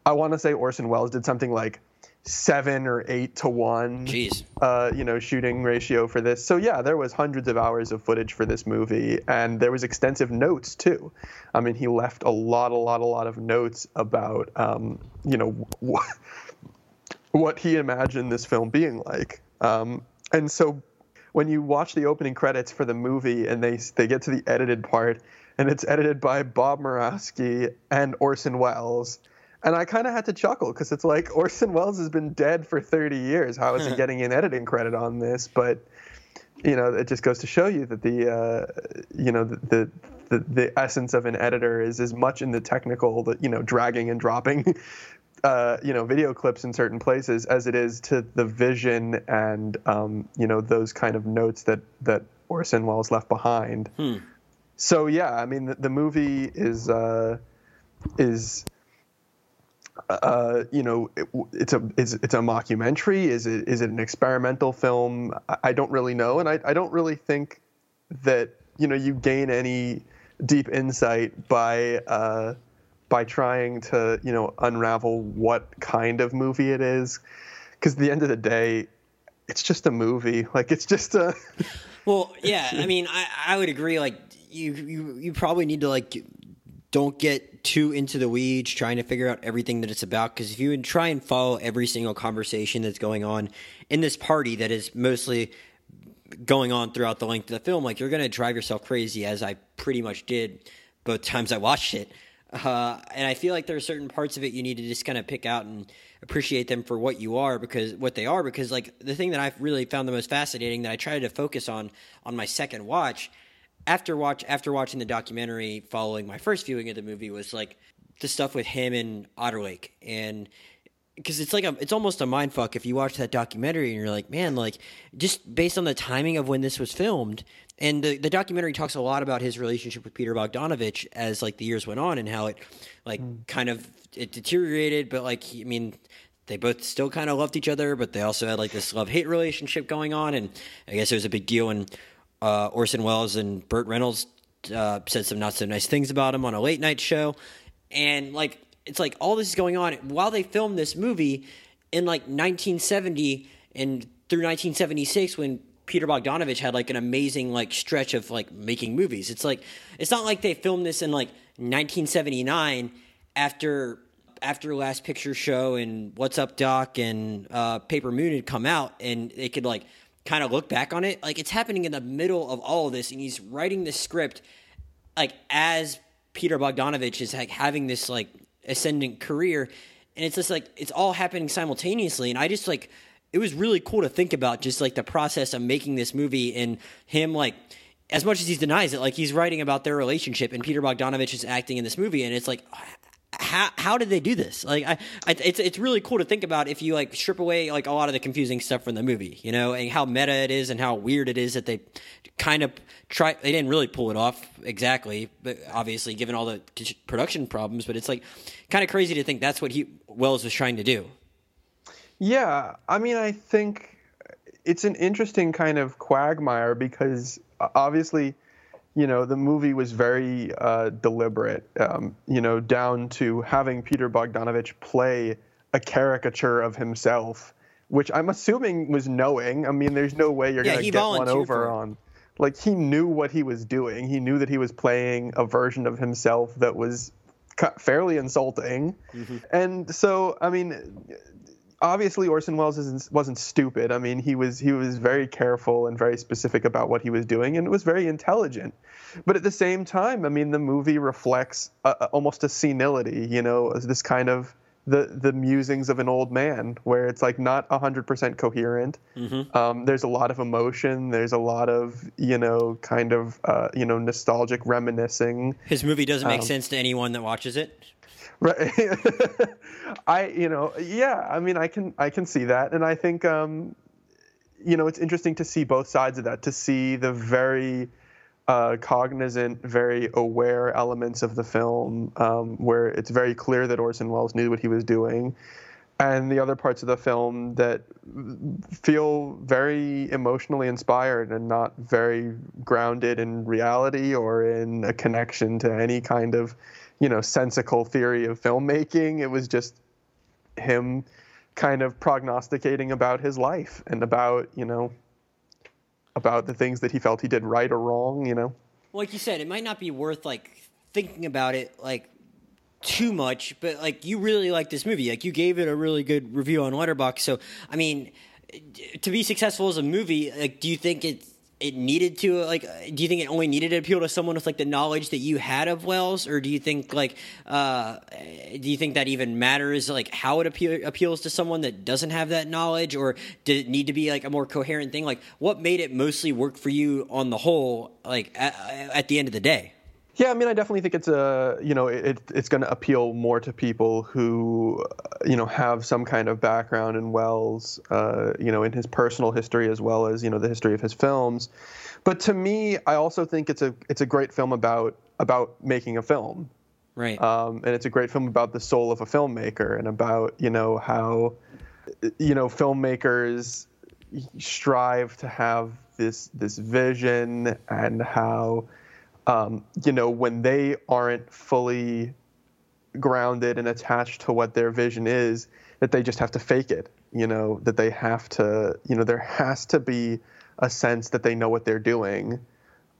[0.04, 1.80] I want to say Orson Welles did something like
[2.26, 4.42] seven or eight to one, Jeez.
[4.60, 6.44] Uh, you know, shooting ratio for this.
[6.44, 9.84] So yeah, there was hundreds of hours of footage for this movie, and there was
[9.84, 11.12] extensive notes too.
[11.54, 15.36] I mean, he left a lot, a lot, a lot of notes about, um, you
[15.36, 15.50] know,
[15.80, 16.06] what,
[17.30, 19.40] what he imagined this film being like.
[19.60, 20.02] Um,
[20.32, 20.82] and so,
[21.32, 24.42] when you watch the opening credits for the movie, and they they get to the
[24.46, 25.22] edited part,
[25.58, 29.20] and it's edited by Bob Murawski and Orson Welles
[29.66, 32.68] and I kind of had to chuckle because it's like Orson Welles has been dead
[32.68, 33.56] for 30 years.
[33.56, 35.48] How is he getting an editing credit on this?
[35.48, 35.84] But
[36.64, 38.66] you know, it just goes to show you that the uh,
[39.14, 39.90] you know the,
[40.28, 43.60] the the essence of an editor is as much in the technical, the you know,
[43.60, 44.64] dragging and dropping.
[45.44, 49.76] Uh, you know, video clips in certain places, as it is to the vision and
[49.84, 53.88] um, you know those kind of notes that that Orson Welles left behind.
[53.98, 54.16] Hmm.
[54.76, 57.36] So yeah, I mean, the, the movie is uh,
[58.18, 58.64] is
[60.08, 63.24] uh, you know, it, it's a it's, it's a mockumentary.
[63.24, 65.34] Is it is it an experimental film?
[65.48, 67.60] I, I don't really know, and I, I don't really think
[68.22, 70.02] that you know you gain any
[70.44, 72.54] deep insight by uh,
[73.08, 77.18] by trying to you know unravel what kind of movie it is,
[77.72, 78.86] because at the end of the day,
[79.48, 80.46] it's just a movie.
[80.54, 81.34] Like it's just a.
[82.04, 82.70] well, yeah.
[82.72, 83.98] I mean, I I would agree.
[83.98, 84.20] Like
[84.50, 86.16] you you you probably need to like
[86.90, 90.34] don't get too into the weeds trying to figure out everything that it's about.
[90.34, 93.50] Because if you would try and follow every single conversation that's going on
[93.90, 95.52] in this party that is mostly
[96.44, 99.24] going on throughout the length of the film like you're going to drive yourself crazy
[99.24, 100.68] as i pretty much did
[101.04, 102.10] both times i watched it.
[102.52, 105.04] Uh, and i feel like there are certain parts of it you need to just
[105.04, 105.90] kind of pick out and
[106.22, 109.40] appreciate them for what you are because what they are because like the thing that
[109.40, 111.90] i've really found the most fascinating that i tried to focus on
[112.24, 113.30] on my second watch
[113.86, 117.76] after watch after watching the documentary following my first viewing of the movie was like
[118.20, 120.48] the stuff with him and Otterlake and
[121.16, 123.98] because it's like a, it's almost a mind fuck if you watch that documentary and
[123.98, 124.78] you're like, man, like
[125.16, 127.42] just based on the timing of when this was filmed,
[127.78, 131.56] and the the documentary talks a lot about his relationship with Peter Bogdanovich as like
[131.56, 132.58] the years went on and how it
[133.04, 133.46] like mm.
[133.46, 135.94] kind of it deteriorated, but like he, I mean.
[136.48, 139.08] They both still kind of loved each other, but they also had like this love
[139.08, 140.48] hate relationship going on, and
[140.86, 141.86] I guess it was a big deal when
[142.46, 144.28] uh, Orson Welles and Burt Reynolds
[144.72, 147.34] uh, said some not so nice things about him on a late night show,
[147.90, 151.44] and like it's like all this is going on while they filmed this movie
[151.90, 158.14] in like 1970 and through 1976 when Peter Bogdanovich had like an amazing like stretch
[158.14, 159.30] of like making movies.
[159.30, 159.64] It's like
[159.98, 162.92] it's not like they filmed this in like 1979
[163.34, 163.98] after
[164.40, 168.94] after Last Picture Show and What's Up Doc and uh, Paper Moon had come out
[169.00, 169.84] and they could like
[170.26, 172.92] kind of look back on it, like it's happening in the middle of all of
[172.92, 174.42] this, and he's writing the script
[175.16, 175.98] like as
[176.34, 178.28] Peter Bogdanovich is like having this like
[178.66, 179.68] ascendant career,
[180.16, 182.90] and it's just like it's all happening simultaneously, and I just like
[183.32, 186.54] it was really cool to think about just like the process of making this movie
[186.54, 187.54] and him like
[188.10, 191.34] as much as he denies it, like he's writing about their relationship, and Peter Bogdanovich
[191.34, 192.62] is acting in this movie, and it's like,
[193.38, 194.64] how how did they do this?
[194.64, 197.70] Like, I, I, it's it's really cool to think about if you like strip away
[197.70, 200.32] like a lot of the confusing stuff from the movie, you know, and how meta
[200.32, 201.80] it is, and how weird it is that they
[202.38, 202.72] kind of
[203.08, 203.36] try.
[203.40, 206.60] They didn't really pull it off exactly, but obviously, given all the
[207.06, 208.22] production problems, but it's like
[208.70, 211.06] kind of crazy to think that's what he Welles was trying to do.
[212.18, 213.96] Yeah, I mean, I think
[214.64, 217.38] it's an interesting kind of quagmire because
[217.74, 218.34] obviously
[218.96, 224.08] you know, the movie was very uh, deliberate, um, you know, down to having Peter
[224.08, 225.36] Bogdanovich play
[225.74, 227.52] a caricature of himself,
[227.88, 229.66] which I'm assuming was knowing.
[229.66, 231.98] I mean, there's no way you're yeah, going to get one over on.
[232.38, 234.08] Like, he knew what he was doing.
[234.08, 237.12] He knew that he was playing a version of himself that was
[237.78, 238.94] fairly insulting.
[239.12, 239.38] Mm-hmm.
[239.50, 241.04] And so, I mean,
[241.82, 243.92] obviously Orson Welles isn't, wasn't stupid.
[243.92, 247.26] I mean, he was he was very careful and very specific about what he was
[247.26, 248.74] doing, and it was very intelligent.
[249.24, 253.26] But at the same time, I mean, the movie reflects a, almost a senility.
[253.30, 254.54] You know, this kind of
[254.86, 258.98] the the musings of an old man, where it's like not hundred percent coherent.
[259.16, 259.56] Mm-hmm.
[259.56, 261.10] Um, there's a lot of emotion.
[261.10, 265.56] There's a lot of you know, kind of uh, you know, nostalgic reminiscing.
[265.66, 267.82] His movie doesn't make um, sense to anyone that watches it.
[268.38, 268.70] Right.
[270.06, 271.26] I, you know, yeah.
[271.30, 273.74] I mean, I can, I can see that, and I think, um,
[274.64, 276.42] you know, it's interesting to see both sides of that.
[276.42, 277.88] To see the very
[278.48, 284.08] uh, cognizant, very aware elements of the film, um, where it's very clear that Orson
[284.08, 285.34] Welles knew what he was doing,
[285.98, 287.82] and the other parts of the film that
[288.70, 292.34] feel very emotionally inspired and not very
[292.64, 296.54] grounded in reality or in a connection to any kind of
[297.00, 299.20] you know sensical theory of filmmaking.
[299.20, 299.80] It was just
[300.56, 301.04] him
[301.54, 304.92] kind of prognosticating about his life and about you know
[306.14, 308.26] about the things that he felt he did right or wrong.
[308.26, 308.54] You know,
[308.92, 312.08] like you said, it might not be worth like thinking about it like
[312.80, 315.10] too much, but like you really like this movie.
[315.10, 317.20] Like you gave it a really good review on Letterboxd.
[317.20, 317.38] So
[317.70, 318.12] I mean,
[319.02, 322.62] to be successful as a movie, like do you think it's it needed to like
[322.94, 325.18] do you think it only needed to appeal to someone with like the knowledge that
[325.18, 326.26] you had of Welles?
[326.26, 327.96] Or do you think like uh
[328.60, 332.10] do you think that even matters like how it appeal, appeals to someone that doesn't
[332.10, 332.94] have that knowledge?
[332.94, 335.06] Or did it need to be like a more coherent thing?
[335.06, 338.54] Like what made it mostly work for you on the whole like at,
[338.92, 339.72] at the end of the day
[340.16, 343.12] yeah, I mean, I definitely think it's a you know it, it's going to appeal
[343.12, 344.84] more to people who
[345.26, 349.30] you know have some kind of background in Welles, uh, you know, in his personal
[349.30, 351.50] history as well as you know the history of his films.
[352.04, 355.98] But to me, I also think it's a it's a great film about about making
[355.98, 356.48] a film,
[356.94, 357.20] right?
[357.20, 360.48] Um, and it's a great film about the soul of a filmmaker and about you
[360.48, 361.34] know how
[362.18, 363.66] you know filmmakers
[364.38, 368.66] strive to have this this vision and how
[369.26, 372.14] um, you know, when they aren't fully
[372.98, 375.48] grounded and attached to what their vision is,
[375.80, 376.90] that they just have to fake it.
[377.12, 380.20] You know, that they have to, you know, there has to be
[380.58, 382.40] a sense that they know what they're doing.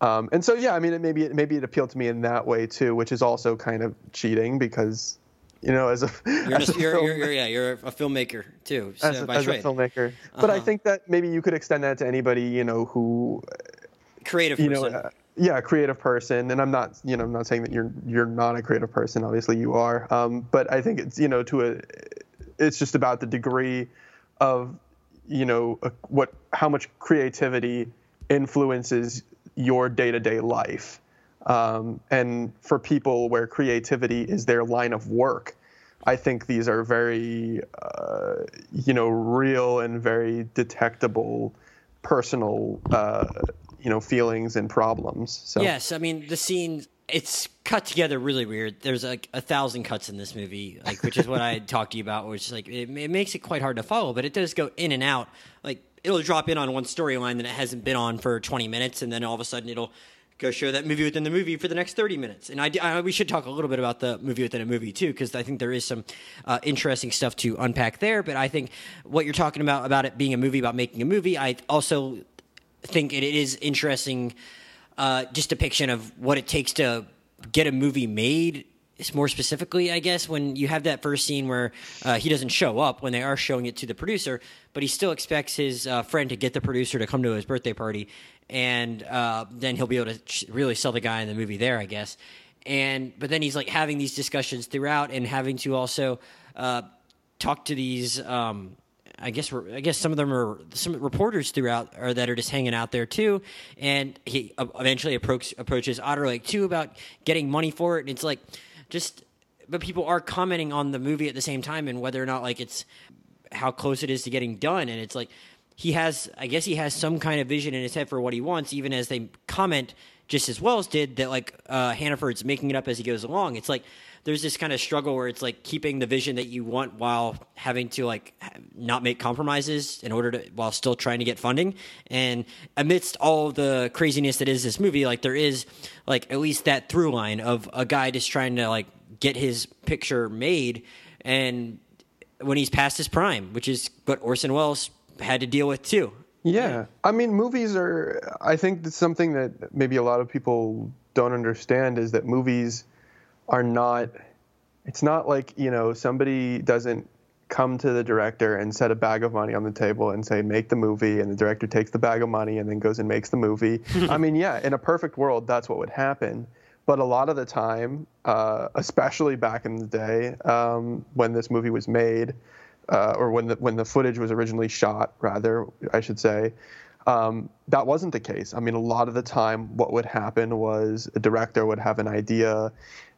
[0.01, 2.20] Um, and so, yeah, I mean, it, maybe it, maybe it appealed to me in
[2.22, 5.18] that way too, which is also kind of cheating because,
[5.62, 8.95] you know, as a, you're, as a you're, you're, you're, yeah, you're a filmmaker too,
[8.97, 10.09] so, as, a, as a, filmmaker.
[10.09, 10.41] Uh-huh.
[10.41, 10.64] But I uh-huh.
[10.64, 13.43] think that maybe you could extend that to anybody, you know, who
[14.24, 14.93] creative, you person.
[14.93, 17.93] know, uh, yeah, creative person, and I'm not, you know, I'm not saying that you're
[18.07, 19.22] you're not a creative person.
[19.22, 20.12] Obviously, you are.
[20.12, 21.80] Um, but I think it's, you know, to a,
[22.59, 23.89] it's just about the degree
[24.41, 24.74] of,
[25.28, 27.89] you know, a, what how much creativity
[28.28, 29.22] influences
[29.55, 31.01] your day to day life.
[31.45, 35.55] Um, and for people where creativity is their line of work,
[36.05, 41.53] I think these are very, uh, you know, real and very detectable
[42.03, 43.26] personal uh,
[43.87, 45.41] you know feelings and problems.
[45.45, 48.80] So yes, I mean the scene it's cut together really weird.
[48.80, 51.99] There's like a thousand cuts in this movie, like which is what I talked to
[51.99, 54.32] you about, which is like it, it, makes it quite hard to follow, but it
[54.32, 55.28] does go in and out.
[55.62, 59.03] Like it'll drop in on one storyline that it hasn't been on for 20 minutes,
[59.03, 59.93] and then all of a sudden it'll
[60.39, 62.51] go show that movie within the movie for the next 30 minutes.
[62.51, 64.91] And I, I we should talk a little bit about the movie within a movie
[64.91, 66.05] too, because I think there is some
[66.45, 68.24] uh, interesting stuff to unpack there.
[68.24, 68.70] But I think
[69.05, 72.18] what you're talking about about it being a movie about making a movie, I also
[72.87, 74.34] think it is interesting,
[74.97, 77.05] uh, just depiction of what it takes to
[77.53, 78.64] get a movie made
[79.12, 81.72] more specifically, I guess, when you have that first scene where
[82.05, 84.41] uh, he doesn't show up when they are showing it to the producer,
[84.72, 87.45] but he still expects his uh, friend to get the producer to come to his
[87.45, 88.09] birthday party,
[88.49, 91.78] and uh, then he'll be able to really sell the guy in the movie there,
[91.78, 92.16] I guess.
[92.64, 96.18] And but then he's like having these discussions throughout and having to also
[96.57, 96.82] uh,
[97.39, 98.20] talk to these.
[98.20, 98.76] Um,
[99.19, 102.51] I guess I guess some of them are some reporters throughout or that are just
[102.51, 103.41] hanging out there too.
[103.79, 106.91] And he uh, eventually approach, approaches Otterlake too about
[107.25, 108.01] getting money for it.
[108.03, 108.41] And it's like
[108.91, 109.25] just,
[109.69, 112.43] but people are commenting on the movie at the same time and whether or not
[112.43, 112.85] like it's
[113.53, 114.89] how close it is to getting done.
[114.89, 115.31] And it's like
[115.77, 118.35] he has, I guess he has some kind of vision in his head for what
[118.35, 119.95] he wants, even as they comment
[120.29, 123.57] just as Welles did that like uh, Hannaford's making it up as he goes along.
[123.57, 123.85] It's like
[124.27, 127.37] there's this kind of struggle where it's like keeping the vision that you want while
[127.55, 128.35] having to like
[128.74, 131.77] not make compromises in order to while still trying to get funding.
[132.09, 132.45] And
[132.77, 135.64] amidst all the craziness that is this movie like there is
[136.09, 138.87] like at least that through line of a guy just trying to like
[139.20, 140.83] get his picture made.
[141.20, 141.79] And
[142.41, 146.12] when he's past his prime which is what Orson Welles had to deal with too.
[146.43, 146.87] Yeah.
[147.05, 151.33] I mean movies are i think that's something that maybe a lot of people don't
[151.33, 152.85] understand is that movies
[153.49, 154.11] are not
[154.84, 157.09] it's not like you know somebody doesn't
[157.49, 160.42] come to the director and set a bag of money on the table and say
[160.42, 163.09] make the movie and the director takes the bag of money and then goes and
[163.09, 163.80] makes the movie.
[164.09, 166.47] I mean yeah in a perfect world that's what would happen.
[166.86, 171.51] But a lot of the time uh, especially back in the day um, when this
[171.51, 172.34] movie was made
[172.88, 176.53] uh, or when the when the footage was originally shot rather i should say
[177.07, 178.52] um, that wasn't the case.
[178.54, 181.98] I mean, a lot of the time, what would happen was a director would have
[181.98, 182.72] an idea,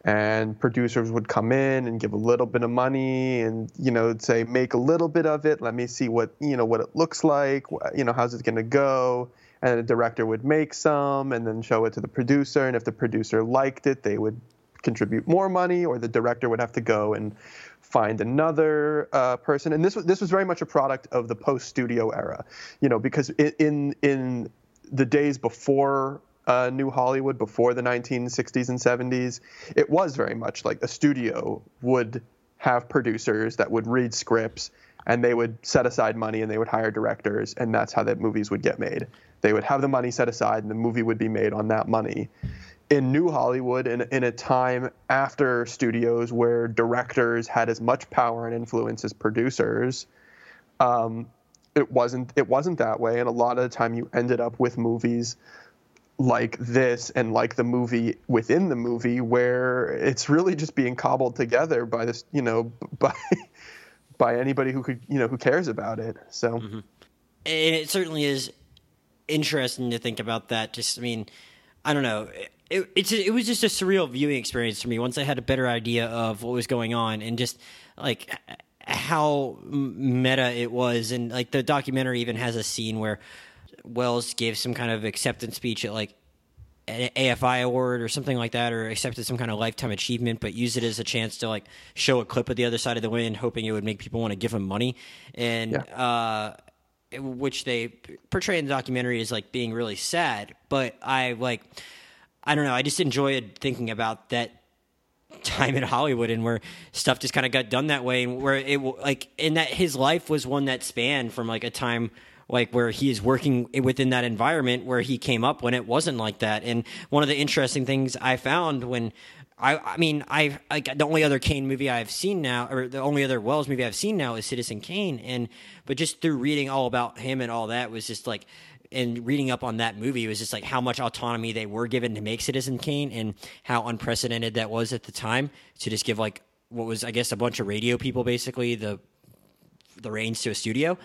[0.04, 4.16] and producers would come in and give a little bit of money and you know
[4.18, 5.60] say make a little bit of it.
[5.60, 7.64] Let me see what you know what it looks like.
[7.96, 9.30] You know how's it going to go?
[9.60, 12.68] And the director would make some and then show it to the producer.
[12.68, 14.40] And if the producer liked it they would
[14.82, 17.34] contribute more money or the director would have to go and
[17.88, 21.34] find another uh, person and this was this was very much a product of the
[21.34, 22.44] post studio era
[22.80, 24.50] you know because in in,
[24.90, 29.40] the days before uh, New Hollywood before the 1960s and 70s,
[29.76, 32.22] it was very much like a studio would
[32.56, 34.70] have producers that would read scripts
[35.06, 38.18] and they would set aside money and they would hire directors and that's how that
[38.18, 39.06] movies would get made.
[39.40, 41.86] They would have the money set aside and the movie would be made on that
[41.86, 42.28] money.
[42.90, 48.46] In New Hollywood, in, in a time after studios where directors had as much power
[48.46, 50.06] and influence as producers,
[50.80, 51.26] um,
[51.74, 54.58] it wasn't it wasn't that way, and a lot of the time you ended up
[54.58, 55.36] with movies
[56.18, 61.36] like this and like the movie within the movie where it's really just being cobbled
[61.36, 63.14] together by this you know by
[64.18, 66.16] by anybody who could you know who cares about it.
[66.30, 66.80] So mm-hmm.
[67.46, 68.52] and it certainly is
[69.28, 70.72] interesting to think about that.
[70.72, 71.26] Just i mean
[71.84, 72.28] i don't know
[72.70, 75.42] it, it's it was just a surreal viewing experience for me once i had a
[75.42, 77.58] better idea of what was going on and just
[77.96, 78.30] like
[78.80, 83.18] how meta it was and like the documentary even has a scene where
[83.84, 86.14] Welles gave some kind of acceptance speech at like
[86.88, 90.54] an AFI award or something like that, or accepted some kind of lifetime achievement, but
[90.54, 91.64] used it as a chance to like
[91.94, 94.20] show a clip of the other side of the wind, hoping it would make people
[94.20, 94.96] want to give him money,
[95.34, 95.80] and yeah.
[95.94, 97.88] uh, which they
[98.30, 100.54] portray in the documentary as like being really sad.
[100.68, 101.62] But I like,
[102.48, 104.52] I don't know, I just enjoyed thinking about that
[105.42, 106.60] time in Hollywood and where
[106.92, 109.94] stuff just kind of got done that way, and where it like, and that his
[109.94, 112.10] life was one that spanned from like a time
[112.48, 116.16] like where he is working within that environment where he came up when it wasn't
[116.16, 116.64] like that.
[116.64, 119.12] And one of the interesting things I found when
[119.58, 123.00] I, I mean, I like the only other Kane movie I've seen now, or the
[123.00, 125.50] only other Welles movie I've seen now is Citizen Kane, and
[125.84, 128.46] but just through reading all about him and all that was just like,
[128.92, 132.14] and reading up on that movie was just like how much autonomy they were given
[132.14, 136.18] to make Citizen Kane and how unprecedented that was at the time to just give
[136.18, 138.98] like what was I guess a bunch of radio people basically the
[140.00, 140.96] the reins to a studio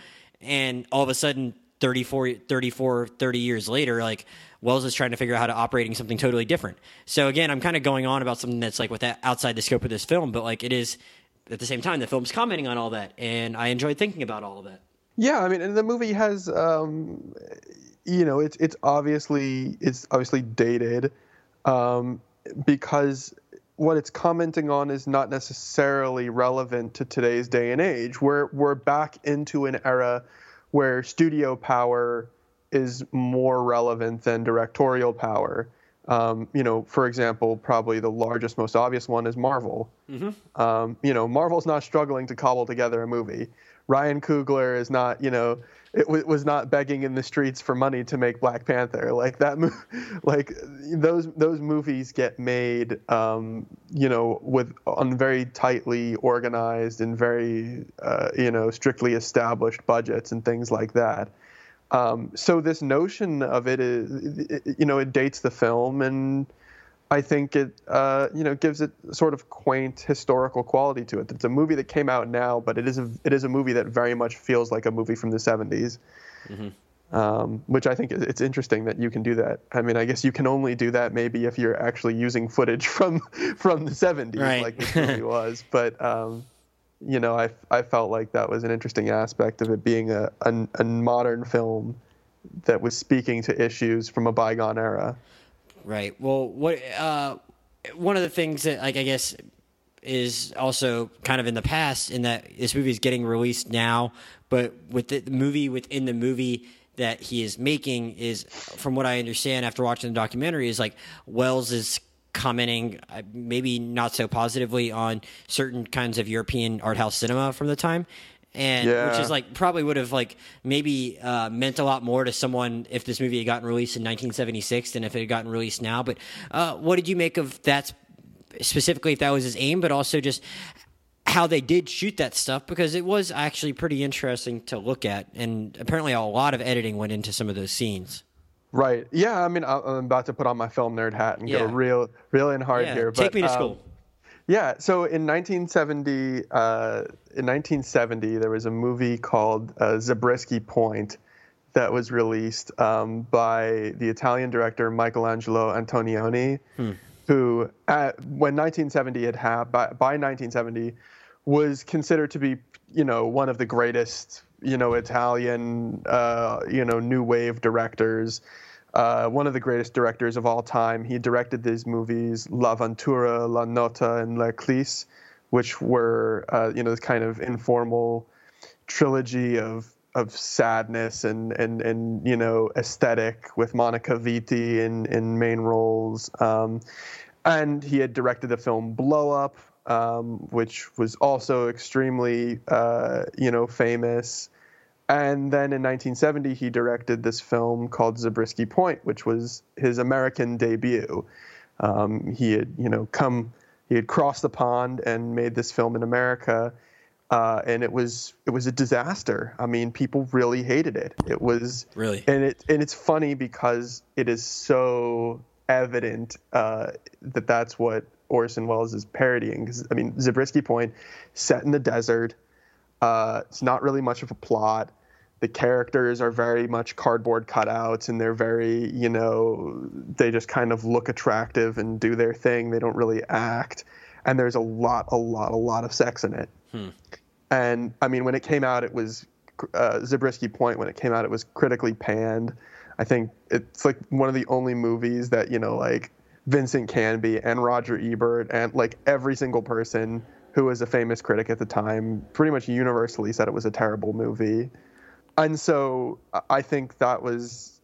[0.41, 4.25] and all of a sudden 34, 34 30 years later like
[4.63, 6.77] Welles is trying to figure out how to operating something totally different.
[7.05, 9.61] So again, I'm kind of going on about something that's like with that outside the
[9.61, 10.97] scope of this film, but like it is
[11.51, 14.41] at the same time the film's commenting on all that, and I enjoyed thinking about
[14.41, 14.81] all of that.
[15.17, 17.33] Yeah, I mean, and the movie has, um,
[18.05, 21.11] you know, it's it's obviously it's obviously dated
[21.65, 22.21] um,
[22.65, 23.33] because
[23.75, 28.21] what it's commenting on is not necessarily relevant to today's day and age.
[28.21, 30.23] We're we're back into an era
[30.71, 32.27] where studio power
[32.71, 35.67] is more relevant than directorial power.
[36.07, 39.89] Um, you know, for example, probably the largest, most obvious one is Marvel.
[40.09, 40.61] Mm-hmm.
[40.61, 43.47] Um, you know, Marvel's not struggling to cobble together a movie,
[43.87, 45.59] Ryan Coogler is not, you know,
[45.93, 49.13] it w- was not begging in the streets for money to make Black Panther.
[49.13, 49.71] Like that, mo-
[50.23, 50.53] like
[50.91, 57.85] those those movies get made, um, you know, with on very tightly organized and very,
[58.01, 61.29] uh, you know, strictly established budgets and things like that.
[61.91, 66.47] Um, so this notion of it is, you know, it dates the film and
[67.13, 71.31] I think it, uh, you know, gives it sort of quaint historical quality to it.
[71.31, 73.73] It's a movie that came out now, but it is a, it is a movie
[73.73, 75.99] that very much feels like a movie from the 70s.
[76.49, 76.69] Mm-hmm.
[77.15, 79.59] Um, which I think it's interesting that you can do that.
[79.71, 82.87] I mean, I guess you can only do that maybe if you're actually using footage
[82.87, 83.19] from
[83.57, 84.63] from the 70s, right.
[84.63, 85.63] like this movie was.
[85.69, 86.43] But um,
[87.07, 90.31] you know, I I felt like that was an interesting aspect of it being a,
[90.41, 91.95] a, a modern film
[92.65, 95.15] that was speaking to issues from a bygone era.
[95.83, 96.19] Right.
[96.19, 97.37] Well, what uh,
[97.95, 99.35] one of the things that like I guess
[100.01, 104.13] is also kind of in the past in that this movie is getting released now,
[104.49, 106.67] but with the, movie within the movie
[106.97, 110.95] that he is making is, from what I understand after watching the documentary, is like
[111.25, 111.99] Welles is
[112.33, 117.67] commenting uh, maybe not so positively on certain kinds of European art house cinema from
[117.67, 118.05] the time
[118.55, 119.09] and Yeah.
[119.11, 122.85] which is like probably would have like maybe uh, meant a lot more to someone
[122.89, 126.03] if this movie had gotten released in 1976 than if it had gotten released now.
[126.03, 126.17] But
[126.51, 127.93] uh, what did you make of that
[128.61, 129.13] specifically?
[129.13, 130.43] If that was his aim, but also just
[131.25, 135.27] how they did shoot that stuff because it was actually pretty interesting to look at,
[135.33, 138.23] and apparently a lot of editing went into some of those scenes.
[138.71, 139.07] Right.
[139.11, 139.43] Yeah.
[139.43, 141.59] I mean, I'm about to put on my film nerd hat and Yeah.
[141.59, 143.11] go real, real in hard Yeah, here.
[143.11, 143.77] take me to um, school.
[144.47, 144.73] Yeah.
[144.79, 147.03] So in 1970, uh,
[147.35, 151.17] in 1970, there was a movie called uh, Zabriskie Point
[151.73, 156.59] that was released um, by the Italian director Michelangelo Antonioni,
[157.27, 160.93] who, at, when 1970 had happened, by, by 1970,
[161.45, 162.57] was considered to be,
[162.93, 168.41] you know, one of the greatest, you know, Italian, uh, you know, new wave directors
[168.93, 171.03] uh, one of the greatest directors of all time.
[171.03, 175.05] He directed these movies, L'Avventura, La Notte, and L'Eclisse,
[175.53, 178.27] which were, uh, you know, this kind of informal
[178.87, 185.37] trilogy of of sadness and and and you know aesthetic with Monica Vitti in in
[185.37, 186.31] main roles.
[186.39, 186.81] Um,
[187.45, 193.51] and he had directed the film Blow Up, um, which was also extremely uh, you
[193.51, 194.49] know famous.
[195.07, 200.57] And then in 1970, he directed this film called Zabriskie Point, which was his American
[200.57, 201.25] debut.
[201.79, 203.53] Um, he had, you know, come,
[203.93, 206.73] he had crossed the pond and made this film in America,
[207.29, 209.53] uh, and it was it was a disaster.
[209.59, 211.13] I mean, people really hated it.
[211.27, 212.23] It was Really?
[212.25, 218.65] and it and it's funny because it is so evident uh, that that's what Orson
[218.65, 219.65] Welles is parodying.
[219.65, 220.95] Because I mean, Zabriskie Point,
[221.35, 222.33] set in the desert.
[222.99, 224.89] Uh, it's not really much of a plot.
[225.43, 230.71] The characters are very much cardboard cutouts, and they're very, you know, they just kind
[230.71, 232.69] of look attractive and do their thing.
[232.69, 233.83] They don't really act.
[234.23, 236.49] And there's a lot, a lot, a lot of sex in it.
[237.51, 239.25] And I mean, when it came out, it was
[239.73, 240.79] uh, Zabriskie Point.
[240.79, 242.55] When it came out, it was critically panned.
[242.97, 246.11] I think it's like one of the only movies that you know, like
[246.47, 251.49] Vincent Canby and Roger Ebert and like every single person who was a famous critic
[251.49, 254.69] at the time pretty much universally said it was a terrible movie.
[255.37, 256.19] And so
[256.49, 257.79] I- think that was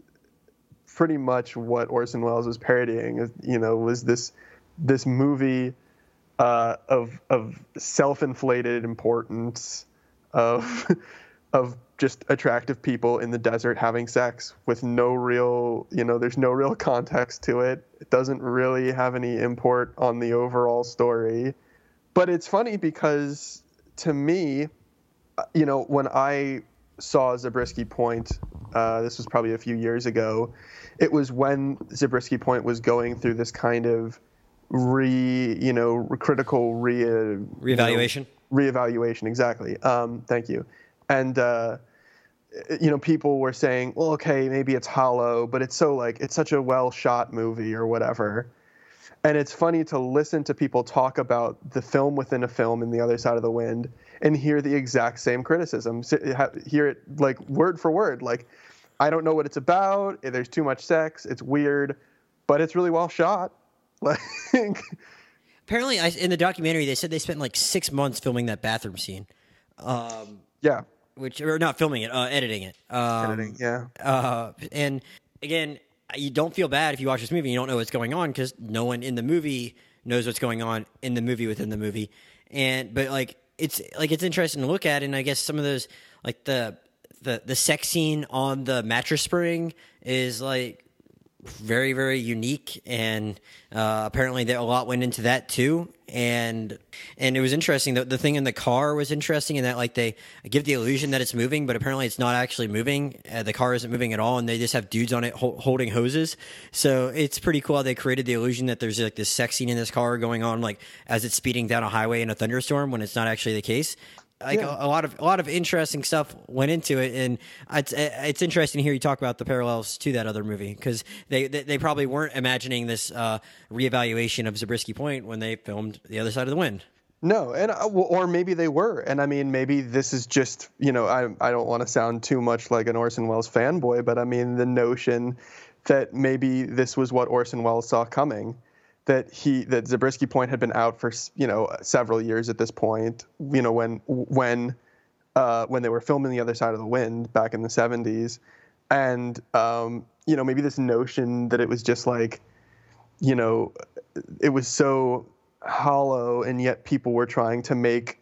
[0.95, 3.31] pretty much what Orson Welles was parodying.
[3.41, 4.31] You know, was this
[4.77, 5.73] this movie
[6.37, 9.85] uh, of of self-inflated importance
[10.33, 10.87] of
[11.53, 16.37] of just attractive people in the desert having sex with no real you know there's
[16.37, 21.53] no real context to it it doesn't really have any import on the overall story
[22.13, 23.63] but it's funny because
[23.97, 24.67] to me
[25.37, 26.61] uh, you know when i
[26.99, 28.39] saw Zabriskie Point
[28.73, 30.53] uh, this was probably a few years ago.
[30.99, 34.19] It was when Zabriskie Point was going through this kind of
[34.69, 38.25] re you know critical re Reevaluation?
[38.51, 39.77] reevaluation exactly.
[39.77, 40.65] Um, thank you.
[41.09, 41.77] And uh,
[42.79, 46.33] you know people were saying well okay maybe it's hollow but it's so like it's
[46.33, 48.47] such a well shot movie or whatever
[49.23, 52.91] and it's funny to listen to people talk about the film within a film in
[52.91, 53.91] the other side of the wind
[54.21, 56.03] and hear the exact same criticism.
[56.65, 58.21] Hear it like word for word.
[58.21, 58.47] Like
[59.01, 60.21] i don't know what it's about.
[60.21, 61.97] There's too much sex it's weird
[62.49, 63.53] but it's really well shot.
[64.01, 64.19] Like
[65.67, 68.97] Apparently, I, in the documentary, they said they spent like six months filming that bathroom
[68.97, 69.27] scene,
[69.77, 70.81] um, yeah.
[71.15, 72.77] Which or not filming it, uh, editing it.
[72.89, 73.87] Um, editing yeah.
[73.99, 75.03] Uh, and
[75.43, 75.79] again,
[76.15, 78.13] you don't feel bad if you watch this movie and you don't know what's going
[78.13, 81.69] on because no one in the movie knows what's going on in the movie within
[81.69, 82.09] the movie.
[82.51, 85.63] And but like it's like it's interesting to look at, and I guess some of
[85.63, 85.87] those
[86.23, 86.77] like the
[87.21, 90.85] the the sex scene on the mattress spring is like
[91.41, 93.39] very very unique and
[93.71, 95.87] uh, apparently a lot went into that too.
[96.09, 96.77] And
[97.17, 99.93] and it was interesting the, the thing in the car was interesting in that like
[99.93, 100.15] they
[100.49, 103.21] give the illusion that it's moving but apparently it's not actually moving.
[103.31, 105.55] Uh, the car isn't moving at all and they just have dudes on it ho-
[105.57, 106.35] holding hoses.
[106.71, 109.69] So it's pretty cool how they created the illusion that there's like this sex scene
[109.69, 112.91] in this car going on like as it's speeding down a highway in a thunderstorm
[112.91, 113.95] when it's not actually the case
[114.43, 114.75] like Yeah.
[114.79, 117.37] a, a lot of a lot of interesting stuff went into it, and
[117.73, 121.03] it's it's interesting to hear you talk about the parallels to that other movie because
[121.29, 123.39] they, they they probably weren't imagining this uh,
[123.71, 126.83] reevaluation of Zabriskie Point when they filmed The Other Side of the Wind.
[127.21, 130.91] No, and uh, or maybe they were, and I mean, maybe this is just you
[130.93, 134.17] know, I I don't want to sound too much like an Orson Welles fanboy, but
[134.17, 135.35] I mean the notion
[135.85, 138.55] that maybe this was what Orson Welles saw coming,
[139.05, 142.71] that he that Zabriskie Point had been out for you know several years at this
[142.71, 144.75] point, you know when when
[145.35, 148.39] uh, when they were filming The Other Side of the Wind back in the '70s,
[148.91, 152.41] and um, you know maybe this notion that it was just like,
[153.19, 153.73] you know,
[154.41, 155.25] it was so
[155.61, 158.19] hollow and yet people were trying to make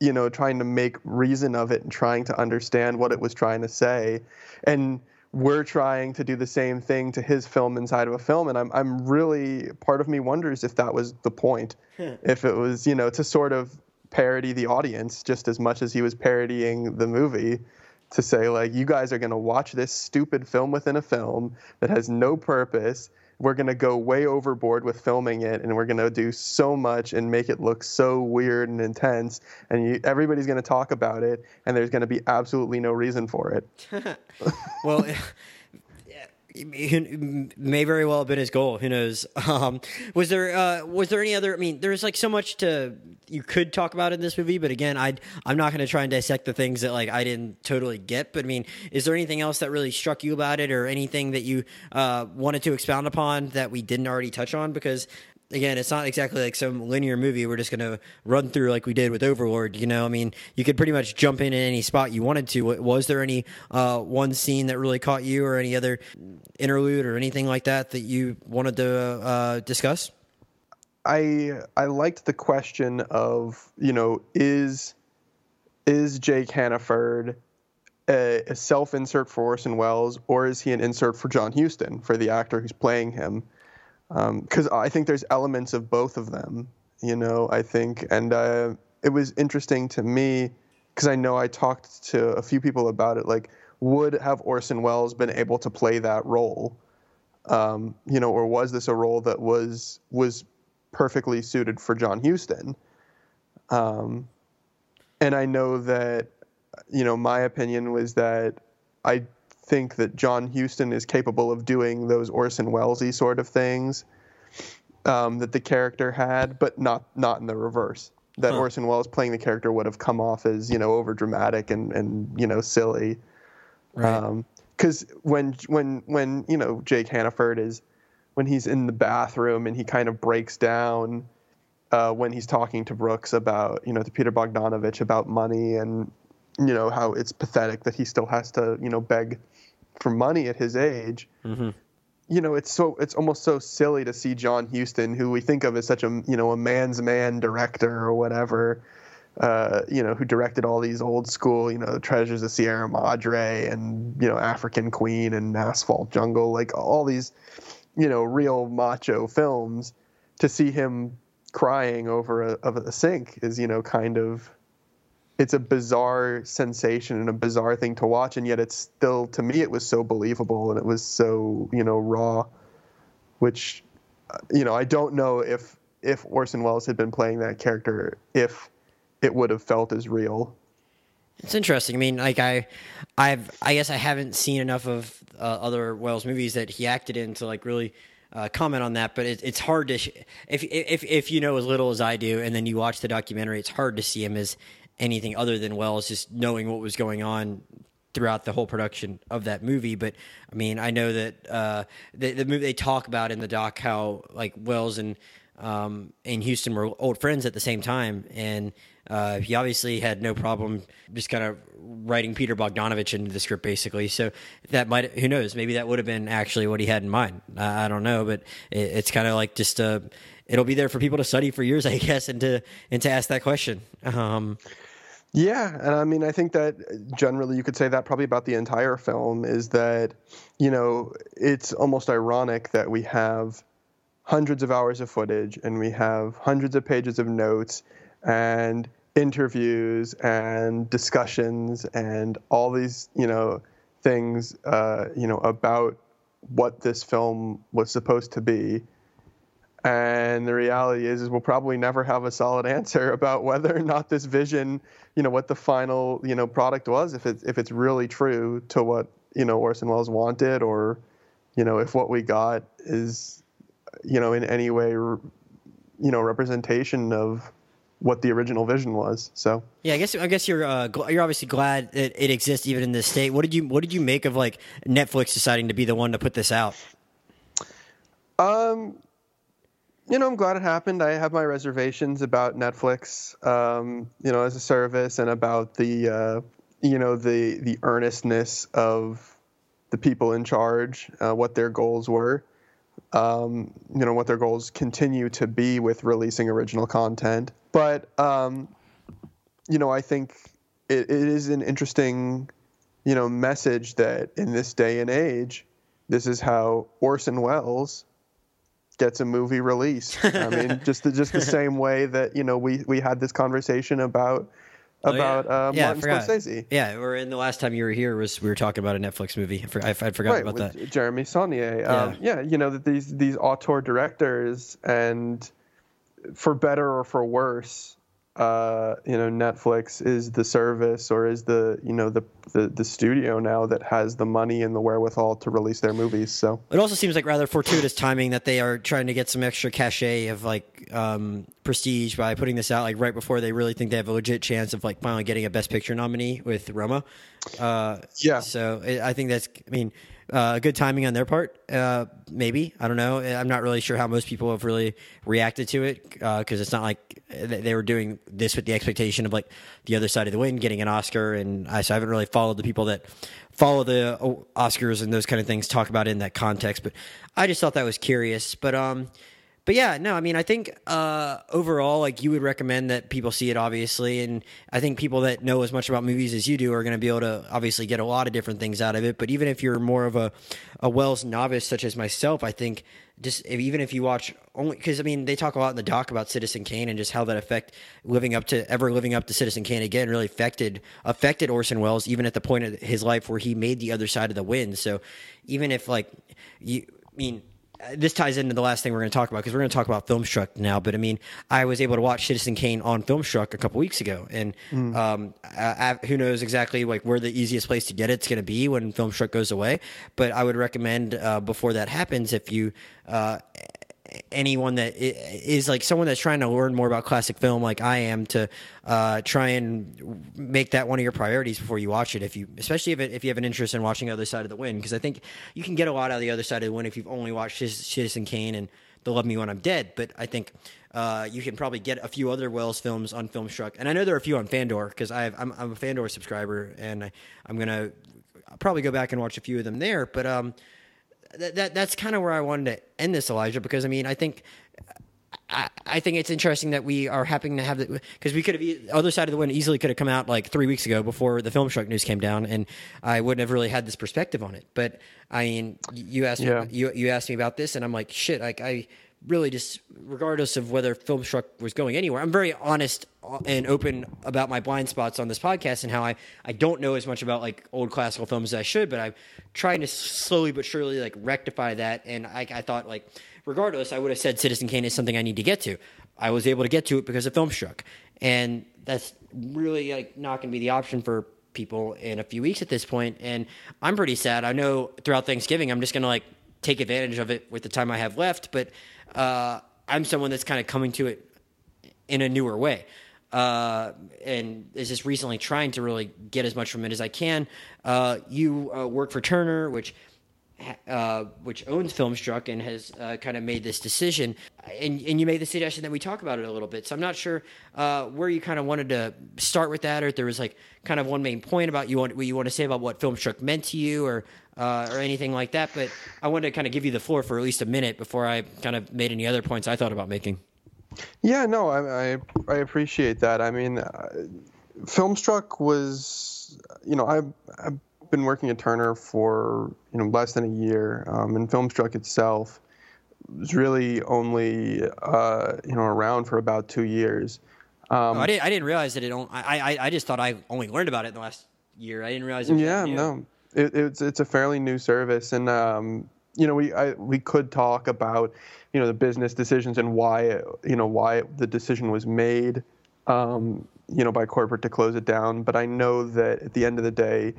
[0.00, 3.34] you know trying to make reason of it and trying to understand what it was
[3.34, 4.20] trying to say.
[4.64, 5.00] And
[5.32, 8.48] we're trying to do the same thing to his film inside of a film.
[8.48, 11.76] And i'm i'm really part of me wonders if that was the point.
[11.96, 12.14] Hmm.
[12.22, 13.76] If it was you know to sort of
[14.10, 17.60] parody the audience just as much as he was parodying the movie
[18.10, 21.56] to say like you guys are going to watch this stupid film within a film
[21.80, 25.86] that has no purpose we're going to go way overboard with filming it and we're
[25.86, 30.00] going to do so much and make it look so weird and intense and you,
[30.04, 33.50] everybody's going to talk about it and there's going to be absolutely no reason for
[33.52, 33.86] it.
[34.84, 35.04] Well,
[37.56, 38.78] may very well have been his goal.
[38.78, 39.26] Who knows?
[39.48, 39.80] Um,
[40.14, 41.54] was there uh, was there any other?
[41.54, 42.96] I mean, there's like so much to
[43.28, 45.14] you could talk about in this movie, but again, I
[45.46, 48.32] I'm not going to try and dissect the things that like I didn't totally get.
[48.32, 51.30] But I mean, is there anything else that really struck you about it, or anything
[51.30, 54.72] that you uh, wanted to expound upon that we didn't already touch on?
[54.72, 55.08] Because
[55.50, 58.86] again, it's not exactly like some linear movie we're just going to run through like
[58.86, 59.76] we did with Overlord.
[59.76, 62.48] You know, I mean, you could pretty much jump in at any spot you wanted
[62.48, 62.62] to.
[62.62, 66.00] Was there any uh, one scene that really caught you, or any other
[66.58, 70.10] interlude, or anything like that that you wanted to uh, discuss?
[71.04, 74.94] I I liked the question of you know is
[75.86, 77.36] is Jake Hannaford
[78.08, 82.00] a, a self insert for Orson Welles or is he an insert for John Huston
[82.00, 83.44] for the actor who's playing him?
[84.08, 86.68] Because I think there's elements of both of them.
[87.02, 90.50] You know, I think, and uh, it was interesting to me
[90.94, 93.26] because I know I talked to a few people about it.
[93.26, 93.50] Like,
[93.80, 96.76] would have Orson Welles been able to play that role?
[97.48, 100.44] um, you know, or was this a role that was was
[100.92, 102.76] perfectly suited for John Huston?
[103.70, 104.28] Um,
[105.20, 106.28] and I know that,
[106.90, 108.54] you know, my opinion was that
[109.04, 109.24] I
[109.68, 114.04] think that John Huston is capable of doing those Orson Wellesy sort of things
[115.04, 118.10] um, that the character had, but not not in the reverse.
[118.38, 118.58] That Huh.
[118.60, 121.92] Orson Welles playing the character would have come off as you know over dramatic and
[121.92, 123.18] and you know silly
[123.94, 124.44] Right.
[124.76, 127.82] because when when when you know Jake Hannaford is
[128.34, 131.28] when he's in the bathroom and he kind of breaks down
[131.90, 136.10] uh, when he's talking to Brooks about you know to Peter Bogdanovich about money and
[136.58, 139.38] you know how it's pathetic that he still has to you know beg
[140.00, 141.28] for money at his age.
[142.30, 145.64] You know, it's so it's almost so silly to see John Huston, who we think
[145.64, 148.82] of as such a you know a man's man director or whatever,
[149.40, 153.68] uh, you know, who directed all these old school, you know, Treasures of Sierra Madre
[153.68, 157.32] and, you know, African Queen and Asphalt Jungle, like all these,
[157.96, 159.94] you know, real macho films,
[160.40, 161.18] to see him
[161.52, 164.50] crying over a, of a sink is, you know, kind of,
[165.38, 168.36] it's a bizarre sensation and a bizarre thing to watch.
[168.36, 171.84] And yet it's still, to me, it was so believable and it was so, you
[171.84, 172.46] know, raw,
[173.38, 173.84] which,
[174.30, 178.18] uh, you know, I don't know if, if Orson Welles had been playing that character,
[178.34, 178.68] if
[179.22, 180.56] it would have felt as real.
[181.38, 181.94] It's interesting.
[181.94, 182.66] I mean, like I,
[183.16, 187.16] I've, I guess I haven't seen enough of uh, other Welles movies that he acted
[187.16, 187.94] in to like really
[188.32, 189.14] uh, comment on that.
[189.14, 190.10] But it, it's hard to, sh-
[190.48, 193.08] if if if you know as little as I do, and then you watch the
[193.08, 194.56] documentary, it's hard to see him as
[194.98, 197.62] anything other than Welles, just knowing what was going on
[198.14, 199.94] throughout the whole production of that movie.
[199.94, 200.14] But
[200.52, 201.84] I mean, I know that uh,
[202.14, 205.16] the, the movie they talk about in the doc how like Welles and
[205.58, 208.72] um, and Huston were old friends at the same time, and
[209.10, 210.82] uh, he obviously had no problem
[211.12, 214.08] just kind of writing Peter Bogdanovich into the script, basically.
[214.08, 214.30] So
[214.70, 217.40] that might, who knows, maybe that would have been actually what he had in mind.
[217.56, 220.02] I, I don't know, but it, it's kind of like just a.
[220.46, 223.10] it'll be there for people to study for years, I guess, and to and to
[223.10, 223.80] ask that question.
[224.04, 224.58] Um,
[225.32, 226.76] yeah, and I mean, I think that
[227.16, 230.14] generally you could say that probably about the entire film is that,
[230.58, 233.62] you know, it's almost ironic that we have
[234.22, 237.82] hundreds of hours of footage and we have hundreds of pages of notes
[238.22, 243.60] and interviews and discussions and all these, you know,
[244.02, 245.98] things, uh, you know, about
[246.48, 248.82] what this film was supposed to be
[249.84, 253.80] and the reality is, is we'll probably never have a solid answer about whether or
[253.80, 254.80] not this vision,
[255.14, 258.62] you know, what the final, you know, product was, if it's if it's really true
[258.68, 260.98] to what you know Orson Welles wanted, or,
[261.56, 263.42] you know, if what we got is,
[264.04, 265.20] you know, in any way, you
[266.00, 267.52] know, representation of
[268.00, 269.30] what the original vision was.
[269.34, 272.66] So yeah, I guess I guess you're uh, gl- you're obviously glad that it exists
[272.66, 273.30] even in this state.
[273.30, 276.12] What did you What did you make of like Netflix deciding to be the one
[276.12, 276.74] to put this out?
[278.38, 278.96] Um,
[280.10, 281.02] you know, I'm glad it happened.
[281.02, 286.08] I have my reservations about Netflix, um, you know, as a service, and about the,
[286.08, 286.40] uh,
[286.80, 289.36] you know, the the earnestness of
[289.90, 292.44] the people in charge, uh, what their goals were,
[293.12, 297.52] um, you know, what their goals continue to be with releasing original content.
[297.72, 298.68] But, um,
[299.68, 300.34] you know, I think
[300.88, 302.50] it, it is an interesting,
[303.04, 305.66] you know, message that in this day and age,
[306.08, 308.04] this is how Orson Welles
[308.98, 310.18] gets a movie released.
[310.24, 313.32] I mean, just the, just the same way that you know we we had this
[313.32, 314.48] conversation about
[315.04, 315.68] about oh, yeah.
[315.68, 316.66] uh, yeah, Martin Scorsese.
[316.70, 318.98] Yeah, or in the last time you were here was we were talking about a
[318.98, 319.62] Netflix movie.
[319.62, 320.90] I, for, I, I forgot right, about with that.
[320.90, 321.80] Jeremy Saulnier.
[321.80, 321.86] Yeah.
[321.86, 325.48] Um, yeah, you know that these these auteur directors and
[326.34, 327.96] for better or for worse,
[328.38, 332.22] uh, you know, Netflix is the service or is the you know the,
[332.52, 336.30] the the studio now that has the money and the wherewithal to release their movies.
[336.30, 339.42] So it also seems like rather fortuitous timing that they are trying to get some
[339.42, 343.72] extra cachet of like um, prestige by putting this out like right before they really
[343.72, 346.70] think they have a legit chance of like finally getting a Best Picture nominee with
[346.70, 347.02] Roma.
[347.58, 348.38] Uh, yeah.
[348.38, 349.48] So I think that's.
[349.66, 349.92] I mean
[350.32, 351.58] uh, good timing on their part.
[351.70, 353.18] Uh, maybe I don't know.
[353.18, 356.72] I'm not really sure how most people have really reacted to it because uh, it's
[356.72, 359.50] not like they were doing this with the expectation of like
[359.86, 362.26] the other side of the wind getting an Oscar, and I, so I haven't really
[362.26, 363.06] followed the people that
[363.52, 366.82] follow the uh, Oscars and those kind of things talk about it in that context.
[366.82, 366.92] But
[367.36, 368.54] I just thought that was curious.
[368.54, 369.08] But um,
[369.68, 373.30] but yeah, no, I mean, I think uh, overall, like you would recommend that people
[373.30, 374.42] see it, obviously, and
[374.72, 376.98] I think people that know as much about movies as you do are going to
[376.98, 379.18] be able to obviously get a lot of different things out of it.
[379.18, 380.32] But even if you're more of a
[380.80, 382.82] a Welles novice, such as myself, I think
[383.20, 385.76] just if, even if you watch only because I mean they talk a lot in
[385.76, 389.12] the doc about Citizen Kane and just how that affect living up to ever living
[389.12, 392.78] up to Citizen Kane again really affected affected Orson Welles even at the point of
[392.80, 394.78] his life where he made the other side of the wind.
[394.78, 395.02] So
[395.44, 396.10] even if like
[396.58, 397.42] you I mean
[397.94, 399.74] this ties into the last thing we're going to talk about because we're going to
[399.74, 400.80] talk about Filmstruck now.
[400.80, 401.18] But I mean,
[401.50, 404.94] I was able to watch Citizen Kane on Filmstruck a couple weeks ago, and mm.
[404.96, 408.38] um, I, I, who knows exactly like where the easiest place to get it's going
[408.38, 409.80] to be when Filmstruck goes away.
[410.16, 412.72] But I would recommend uh, before that happens, if you
[413.06, 413.38] uh,
[414.32, 417.98] anyone that is like someone that's trying to learn more about classic film like I
[417.98, 418.48] am to
[418.84, 422.48] uh, try and make that one of your priorities before you watch it if you
[422.56, 424.56] especially if, it, if you have an interest in watching the other side of the
[424.56, 425.20] wind because I think
[425.54, 427.08] you can get a lot out of the other side of the wind if you've
[427.08, 428.68] only watched Citizen Kane and
[429.04, 430.52] They'll Love Me When I'm Dead but I think
[430.94, 434.04] uh, you can probably get a few other Welles films on Filmstruck and I know
[434.04, 437.12] there are a few on Fandor because I'm, I'm a Fandor subscriber and I,
[437.46, 437.92] I'm gonna
[438.58, 440.54] probably go back and watch a few of them there but um
[441.36, 444.06] that, that that's kind of where I wanted to end this, Elijah, because I mean,
[444.06, 444.42] I think.
[445.50, 448.54] I, I think it's interesting that we are happening to have it because we could
[448.54, 450.84] have the other side of the wind easily could have come out like three weeks
[450.84, 452.66] ago before the Filmstruck news came down, and
[453.02, 454.66] I wouldn't have really had this perspective on it.
[454.74, 455.00] But
[455.30, 456.64] I mean, you asked yeah.
[456.64, 458.88] me, you you asked me about this, and I'm like, shit, like I
[459.26, 463.06] really just regardless of whether Filmstruck was going anywhere i'm very honest
[463.46, 466.14] and open about my blind spots on this podcast and how i,
[466.44, 469.14] I don't know as much about like old classical films as i should but i'm
[469.58, 472.02] trying to slowly but surely like rectify that.
[472.06, 473.06] And i, I thought like
[473.44, 475.76] regardless i would have said citizen kane is something i need to get to.
[476.16, 477.80] I was able to get to it because of filmstruck
[478.20, 482.40] and that's really like not going to be the option for people in a few
[482.40, 483.16] weeks at this point.
[483.20, 483.46] And
[483.82, 484.44] i'm pretty sad.
[484.44, 486.24] I know throughout thanksgiving i'm just going to like
[486.60, 488.52] take advantage of it with the time i have left.
[488.52, 488.70] But
[489.14, 491.24] uh, I'm someone that's kind of coming to it
[492.08, 492.86] in a newer way.
[493.30, 493.92] Uh,
[494.24, 497.46] and is just recently trying to really get as much from it as I can.
[497.84, 499.94] Uh, you uh, work for Turner, which
[500.88, 504.34] uh, which owns Filmstruck and has uh, kind of made this decision,
[504.80, 506.86] and and you made the suggestion that we talk about it a little bit.
[506.86, 507.44] So I'm not sure
[507.74, 510.56] uh, where you kind of wanted to start with that, or if there was like
[510.84, 512.98] kind of one main point about you want what you want to say about what
[512.98, 514.24] Filmstruck meant to you, or
[514.56, 515.70] uh, or anything like that.
[515.74, 515.90] But
[516.22, 518.26] I wanted to kind of give you the floor for at least a minute before
[518.26, 520.40] I kind of made any other points I thought about making.
[521.22, 522.18] Yeah, no, I I,
[522.48, 523.40] I appreciate that.
[523.40, 524.08] I mean, uh,
[524.82, 527.20] Filmstruck was, you know, I.
[527.58, 527.70] I
[528.10, 532.60] been working at Turner for you know less than a year, um, and Filmstruck itself
[533.36, 537.40] was really only uh, you know around for about two years.
[537.90, 538.44] Um, oh, I didn't.
[538.44, 539.12] I didn't realize that it.
[539.12, 542.02] Only, I, I I just thought I only learned about it in the last year.
[542.02, 542.50] I didn't realize.
[542.50, 543.24] It yeah, no,
[543.54, 547.50] it, it's it's a fairly new service, and um, you know we I, we could
[547.50, 548.32] talk about
[548.72, 552.62] you know the business decisions and why you know why the decision was made.
[553.06, 555.42] Um, you know, by corporate to close it down.
[555.42, 557.34] But I know that at the end of the day,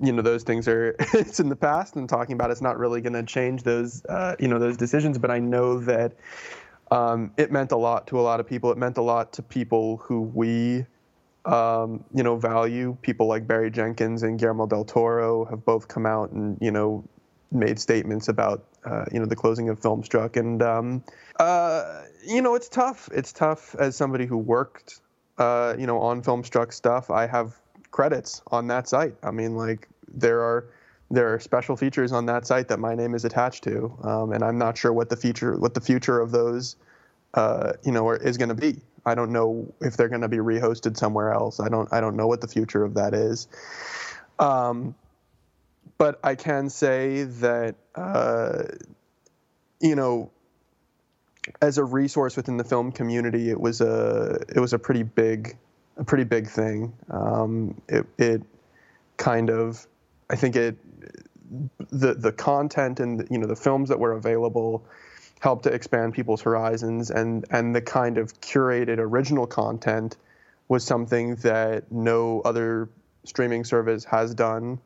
[0.00, 3.00] you know those things are it's in the past and talking about it's not really
[3.00, 6.12] going to change those uh, you know those decisions but i know that
[6.90, 8.72] um, it meant a lot to a lot of people.
[8.72, 10.86] It meant a lot to people who we
[11.44, 12.96] um, you know value.
[13.02, 17.04] People like barry jenkins and guillermo del toro have both come out and you know
[17.50, 20.36] made statements about uh, you know the closing of filmstruck.
[20.36, 21.04] And um,
[21.38, 23.08] uh, you know it's tough.
[23.12, 25.00] It's tough as somebody who worked
[25.36, 27.10] uh, you know on filmstruck stuff.
[27.10, 27.54] I have
[27.90, 29.14] credits on that site.
[29.22, 30.66] I mean, like there are
[31.10, 34.44] there are special features on that site that my name is attached to, um, and
[34.44, 36.76] I'm not sure what the future what the future of those
[37.34, 38.80] uh, you know is going to be.
[39.06, 41.60] I don't know if they're going to be rehosted somewhere else.
[41.60, 43.48] I don't I don't know what the future of that is.
[44.38, 44.94] Um,
[45.96, 48.64] but I can say that uh,
[49.80, 50.30] you know
[51.62, 55.56] as a resource within the film community, it was a it was a pretty big
[55.98, 56.92] a pretty big thing.
[57.10, 58.42] Um, it, it
[59.16, 59.86] kind of,
[60.30, 60.76] I think it,
[61.90, 64.84] the the content and you know the films that were available
[65.40, 70.16] helped to expand people's horizons, and and the kind of curated original content
[70.68, 72.88] was something that no other
[73.24, 74.78] streaming service has done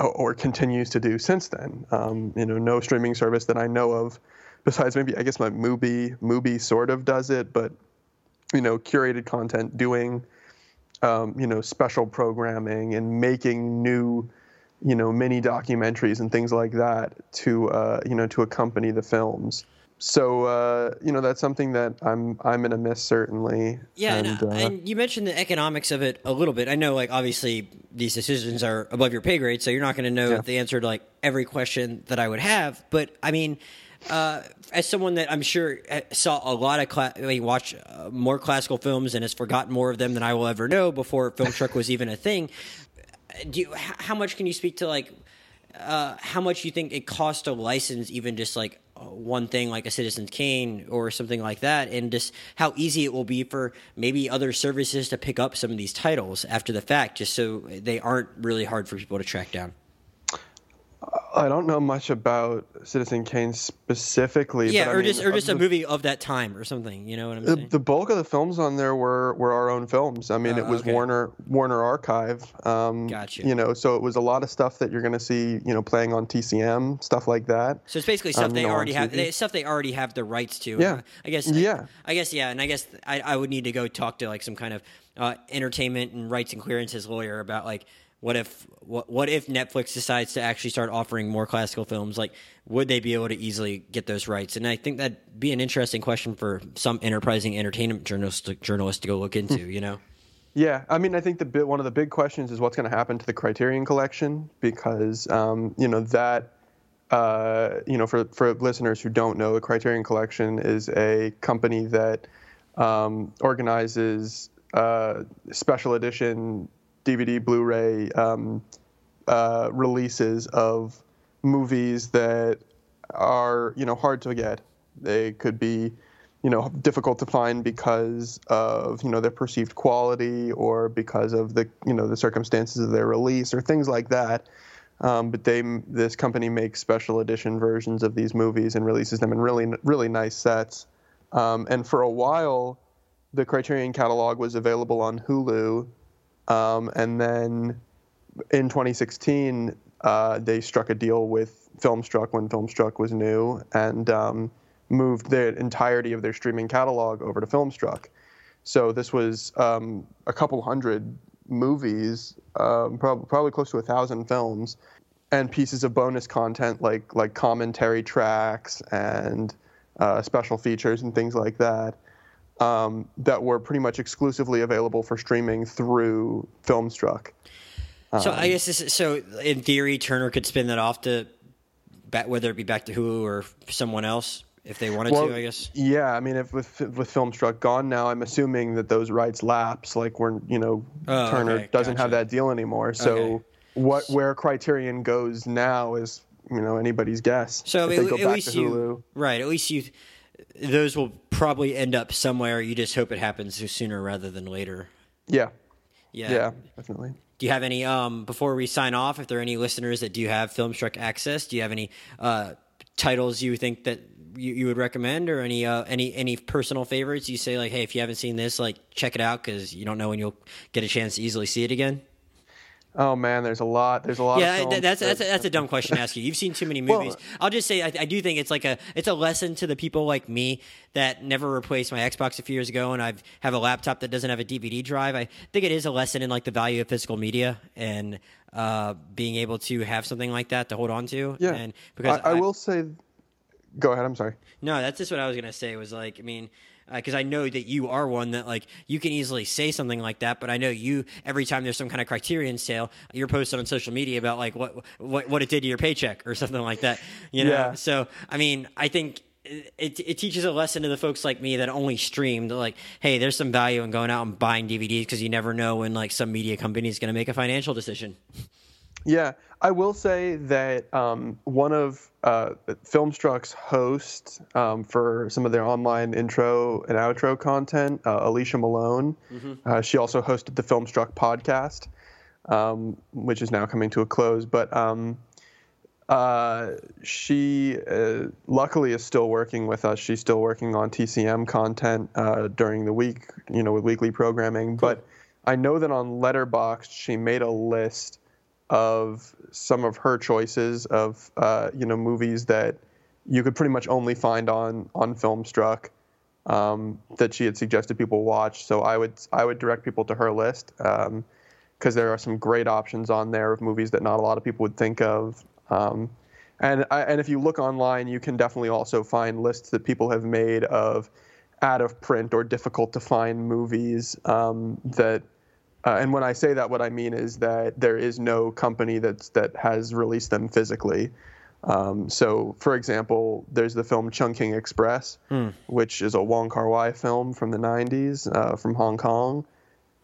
[0.00, 1.86] or continues to do since then.
[1.90, 4.18] Um, you know, no streaming service that I know of,
[4.64, 7.72] besides maybe I guess my Mubi, Mubi sort of does it, but
[8.54, 10.24] you know, curated content, doing,
[11.02, 14.28] um, you know, special programming and making new,
[14.84, 19.02] you know, mini documentaries and things like that to, uh, you know, to accompany the
[19.02, 19.64] films.
[20.02, 23.78] So uh, you know that's something that I'm I'm gonna miss certainly.
[23.96, 26.68] Yeah, and, and, uh, and, you mentioned the economics of it a little bit.
[26.68, 30.04] I know, like obviously these decisions are above your pay grade, so you're not going
[30.04, 30.40] to know yeah.
[30.40, 32.82] the answer to like every question that I would have.
[32.88, 33.58] But I mean,
[34.08, 38.08] uh, as someone that I'm sure uh, saw a lot of cla- mean, watch uh,
[38.10, 41.30] more classical films and has forgotten more of them than I will ever know before
[41.32, 42.50] Filmstruck was even a thing.
[43.48, 45.12] Do you, how much can you speak to like
[45.78, 49.70] uh, how much you think it cost to license even just like uh, one thing
[49.70, 53.44] like a Citizen Kane or something like that, and just how easy it will be
[53.44, 57.34] for maybe other services to pick up some of these titles after the fact, just
[57.34, 59.72] so they aren't really hard for people to track down.
[61.34, 64.70] I don't know much about Citizen Kane specifically.
[64.70, 67.06] Yeah, but, or I mean, just or just a movie of that time or something.
[67.08, 67.68] You know what I'm the, saying?
[67.68, 70.30] The bulk of the films on there were were our own films.
[70.30, 70.92] I mean, uh, it was okay.
[70.92, 72.44] Warner Warner Archive.
[72.66, 73.46] Um, gotcha.
[73.46, 75.60] You know, so it was a lot of stuff that you're going to see.
[75.64, 77.80] You know, playing on TCM stuff like that.
[77.86, 79.12] So it's basically stuff um, they already have.
[79.12, 80.78] They, stuff they already have the rights to.
[80.78, 81.02] Yeah.
[81.24, 81.50] I guess.
[81.50, 81.86] Yeah.
[82.04, 84.28] I, I, guess yeah, and I guess I, I would need to go talk to
[84.28, 84.82] like some kind of
[85.16, 87.84] uh, entertainment and rights and clearances lawyer about like
[88.20, 92.18] what if what what if Netflix decides to actually start offering more classical films?
[92.18, 92.32] Like,
[92.68, 94.56] would they be able to easily get those rights?
[94.56, 99.08] And I think that'd be an interesting question for some enterprising entertainment journalist journalist to
[99.08, 99.58] go look into.
[99.58, 99.98] you know.
[100.52, 102.90] Yeah, I mean, I think the bit, one of the big questions is what's going
[102.90, 106.52] to happen to the Criterion Collection because um, you know that
[107.10, 111.86] uh, you know for for listeners who don't know, the Criterion Collection is a company
[111.86, 112.26] that
[112.76, 115.22] um, organizes uh,
[115.52, 116.68] special edition
[117.04, 118.62] DVD, Blu-ray um,
[119.26, 121.00] uh, releases of
[121.42, 122.58] movies that
[123.14, 124.60] are you know hard to get.
[125.00, 125.92] They could be
[126.42, 131.54] you know difficult to find because of you know their perceived quality or because of
[131.54, 134.46] the you know the circumstances of their release or things like that.
[135.00, 139.32] Um, but they this company makes special edition versions of these movies and releases them
[139.32, 140.86] in really really nice sets.
[141.32, 142.78] Um, and for a while,
[143.32, 145.86] the Criterion catalog was available on Hulu
[146.50, 147.80] um, and then
[148.50, 154.50] in 2016, uh, they struck a deal with Filmstruck when Filmstruck was new and um,
[154.88, 158.06] moved the entirety of their streaming catalog over to Filmstruck.
[158.64, 161.16] So this was um, a couple hundred
[161.48, 164.76] movies, um, prob- probably close to a thousand films.
[165.32, 169.54] and pieces of bonus content like like commentary tracks and
[170.00, 171.94] uh, special features and things like that
[172.60, 177.28] um, that were pretty much exclusively available for streaming through Filmstruck.
[178.20, 179.22] So I guess this is, so.
[179.42, 181.26] In theory, Turner could spin that off to,
[182.10, 185.36] back, whether it be back to Hulu or someone else if they wanted Well, to.
[185.36, 185.70] I guess.
[185.74, 189.94] Yeah, I mean, if with with Filmstruck gone now, I'm assuming that those rights lapse.
[189.94, 192.94] Like we're you know Oh, Turner okay, doesn't have that deal anymore.
[192.94, 193.44] So Okay.
[193.74, 196.20] what where Criterion goes now is
[196.50, 197.62] you know anybody's guess.
[197.64, 199.02] So if I they mean, go at back least to you Hulu.
[199.14, 199.40] right.
[199.40, 199.84] At least you.
[200.60, 202.60] Those will probably end up somewhere.
[202.60, 204.88] You just hope it happens sooner rather than later.
[205.26, 205.48] Yeah,
[206.12, 206.30] Yeah.
[206.32, 207.14] yeah, definitely.
[207.38, 209.18] Do you have any um before we sign off?
[209.18, 212.54] If there are any listeners that do have Filmstruck access, do you have any uh,
[212.96, 214.00] titles you think that
[214.36, 217.28] you, you would recommend, or any uh, any any personal favorites?
[217.30, 219.84] You say like, hey, if you haven't seen this, like check it out because you
[219.86, 220.36] don't know when you'll
[220.72, 222.02] get a chance to easily see it again.
[222.96, 224.02] Oh man, there's a lot.
[224.02, 224.40] There's a lot.
[224.40, 226.22] Yeah, of films th- that's that's a, that's a dumb question to ask you.
[226.24, 227.16] You've seen too many Well- movies.
[227.40, 229.76] I'll just say I, I do think it's like a it's a lesson to the
[229.76, 230.60] people like me
[230.94, 234.08] that never replaced my Xbox a few years ago, and I have a laptop that
[234.10, 235.14] doesn't have a DVD drive.
[235.14, 238.18] I think it is a lesson in like the value of physical media and
[238.52, 241.36] uh, being able to have something like that to hold on to.
[241.38, 241.50] yeah.
[241.54, 242.84] and because I, I will say,
[243.78, 244.04] go ahead.
[244.04, 244.34] I'm sorry.
[244.62, 245.76] no, that's just what I was gonna say.
[245.76, 246.50] Was like, I mean,
[246.90, 250.00] Uh, because I know that you are one that like you can easily say something
[250.00, 253.28] like that, but I know you every time there's some kind of Criterion sale, you're
[253.28, 256.34] posted on social media about like what what what it did to your paycheck or
[256.42, 257.00] something like that.
[257.30, 257.74] You know, Yeah.
[257.74, 259.20] so I mean, I think.
[259.42, 262.76] It, it teaches a lesson to the folks like me that only stream that like
[263.00, 265.94] hey there's some value in going out and buying dvds because you never know when
[265.94, 268.18] like some media company is going to make a financial decision
[269.04, 269.32] Yeah,
[269.62, 272.50] I will say that um, one of uh,
[272.84, 279.16] Filmstruck's hosts um, for some of their online intro and outro content, uh, Alicia Malone,
[279.66, 281.88] uh, she also hosted the Filmstruck podcast,
[282.46, 284.46] um, which is now coming to a close.
[284.46, 285.18] But um,
[286.08, 286.72] uh,
[287.02, 289.98] she uh, luckily is still working with us.
[289.98, 294.76] She's still working on TCM content uh, during the week, you know, with weekly programming.
[294.76, 295.04] But
[295.44, 298.19] I know that on Letterboxd, she made a list
[298.70, 302.76] of some of her choices of uh, you know movies that
[303.26, 305.90] you could pretty much only find on on Filmstruck
[306.46, 308.64] um, that she had suggested people watch.
[308.64, 312.68] So I would I would direct people to her list because there are some great
[312.68, 315.44] options on there of movies that not a lot of people would think of.
[315.68, 316.08] Um,
[316.60, 320.10] and I, and if you look online, you can definitely also find lists that people
[320.10, 321.10] have made of
[321.62, 325.22] out of print or difficult to find movies um, that.
[325.84, 328.98] Uh, and when I say that, what I mean is that there is no company
[328.98, 331.10] that's that has released them physically.
[331.62, 335.18] Um, so, for example, there's the film Chungking Express,
[335.66, 339.44] which is a Wong Kar Wai film from the 90s uh, from Hong Kong,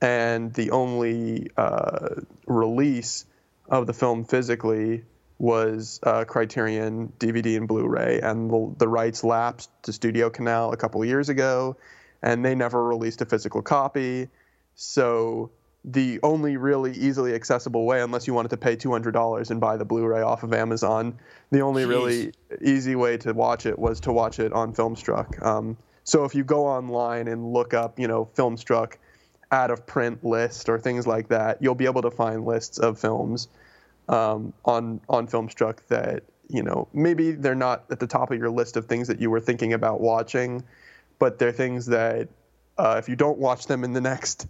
[0.01, 2.09] and the only uh,
[2.47, 3.25] release
[3.69, 5.05] of the film physically
[5.39, 10.77] was uh, Criterion DVD and Blu-ray, and the, the rights lapsed to Studio Canal a
[10.77, 11.77] couple years ago,
[12.23, 14.29] and they never released a physical copy.
[14.75, 15.51] So
[15.87, 19.85] the only really easily accessible way, unless you wanted to pay $200 and buy the
[19.85, 21.17] Blu-ray off of Amazon,
[21.53, 21.89] the only Jeez.
[21.89, 25.41] really easy way to watch it was to watch it on Filmstruck.
[25.45, 28.95] Um, so if you go online and look up, you know, Filmstruck
[29.53, 32.99] out of print list or things like that, you'll be able to find lists of
[32.99, 33.49] films
[34.09, 38.51] um, on on Filmstruck that you know maybe they're not at the top of your
[38.51, 40.63] list of things that you were thinking about watching,
[41.19, 42.29] but they're things that
[42.79, 44.49] uh, if you don't watch them in the next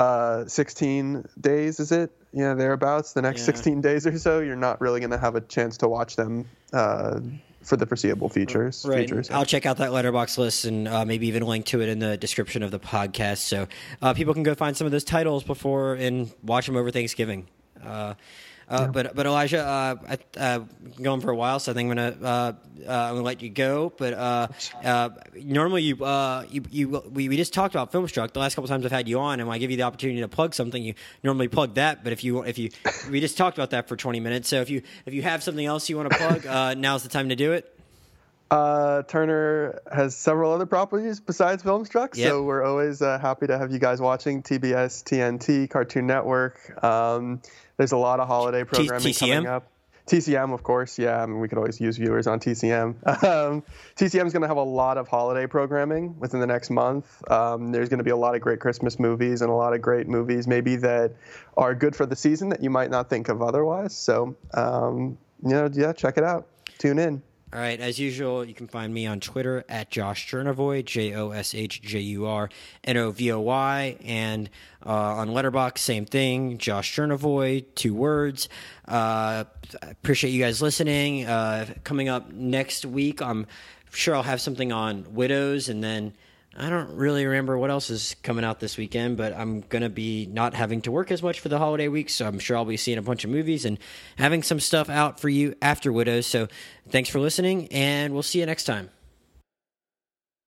[0.00, 2.10] uh, 16 days, is it?
[2.32, 3.12] Yeah, thereabouts.
[3.12, 3.46] The next Yeah.
[3.46, 6.46] 16 days or so, you're not really going to have a chance to watch them
[6.72, 7.20] uh,
[7.62, 8.86] for the foreseeable features.
[8.88, 9.06] Right.
[9.08, 9.30] Futures.
[9.30, 12.16] I'll check out that Letterboxd list and uh, maybe even link to it in the
[12.16, 13.68] description of the podcast, so
[14.00, 17.46] uh, people can go find some of those titles before and watch them over Thanksgiving.
[18.70, 20.58] Uh, uh, But but Elijah, uh, I, uh,
[21.02, 22.52] going for a while, so I think I'm gonna uh,
[22.86, 23.92] uh, I'm gonna let you go.
[23.96, 24.48] But uh,
[24.84, 28.68] uh, normally you uh, you, you we, we just talked about Filmstruck the last couple
[28.68, 30.82] times I've had you on, and when I give you the opportunity to plug something,
[30.82, 30.94] you
[31.24, 32.04] normally plug that.
[32.04, 32.70] But if you if you
[33.10, 35.66] we just talked about that for 20 minutes, so if you if you have something
[35.66, 37.79] else you want to plug, uh, now's the time to do it.
[38.50, 42.28] Uh, Turner has several other properties besides Filmstruck, Yep.
[42.28, 46.82] so we're always uh, happy to have you guys watching TBS, TNT, Cartoon Network.
[46.82, 47.40] Um,
[47.76, 49.68] there's a lot of holiday programming coming up.
[50.06, 51.22] TCM, of course, yeah.
[51.22, 52.96] I mean, we could always use viewers on TCM.
[53.22, 53.62] Um,
[53.94, 57.06] TCM is going to have a lot of holiday programming within the next month.
[57.30, 59.80] Um, there's going to be a lot of great Christmas movies and a lot of
[59.82, 61.12] great movies, maybe that
[61.56, 63.96] are good for the season that you might not think of otherwise.
[63.96, 66.48] So, um, you know, yeah, check it out.
[66.78, 67.22] Tune in.
[67.52, 71.30] All right, as usual, you can find me on Twitter at Josh Jurnovoy, J O
[71.30, 72.48] S H J U R
[72.84, 74.48] N O V O Y, and
[74.86, 78.48] uh, on Letterboxd, same thing, Josh Jurnovoy, two words.
[78.86, 79.42] Uh,
[79.82, 81.26] appreciate you guys listening.
[81.26, 83.48] Uh, coming up next week, I'm
[83.90, 86.14] sure I'll have something on widows, and then
[86.56, 89.88] I don't really remember what else is coming out this weekend, but I'm going to
[89.88, 92.64] be not having to work as much for the holiday week, so I'm sure I'll
[92.64, 93.78] be seeing a bunch of movies and
[94.16, 96.26] having some stuff out for you after Widows.
[96.26, 96.48] So
[96.88, 98.90] thanks for listening, and we'll see you next time.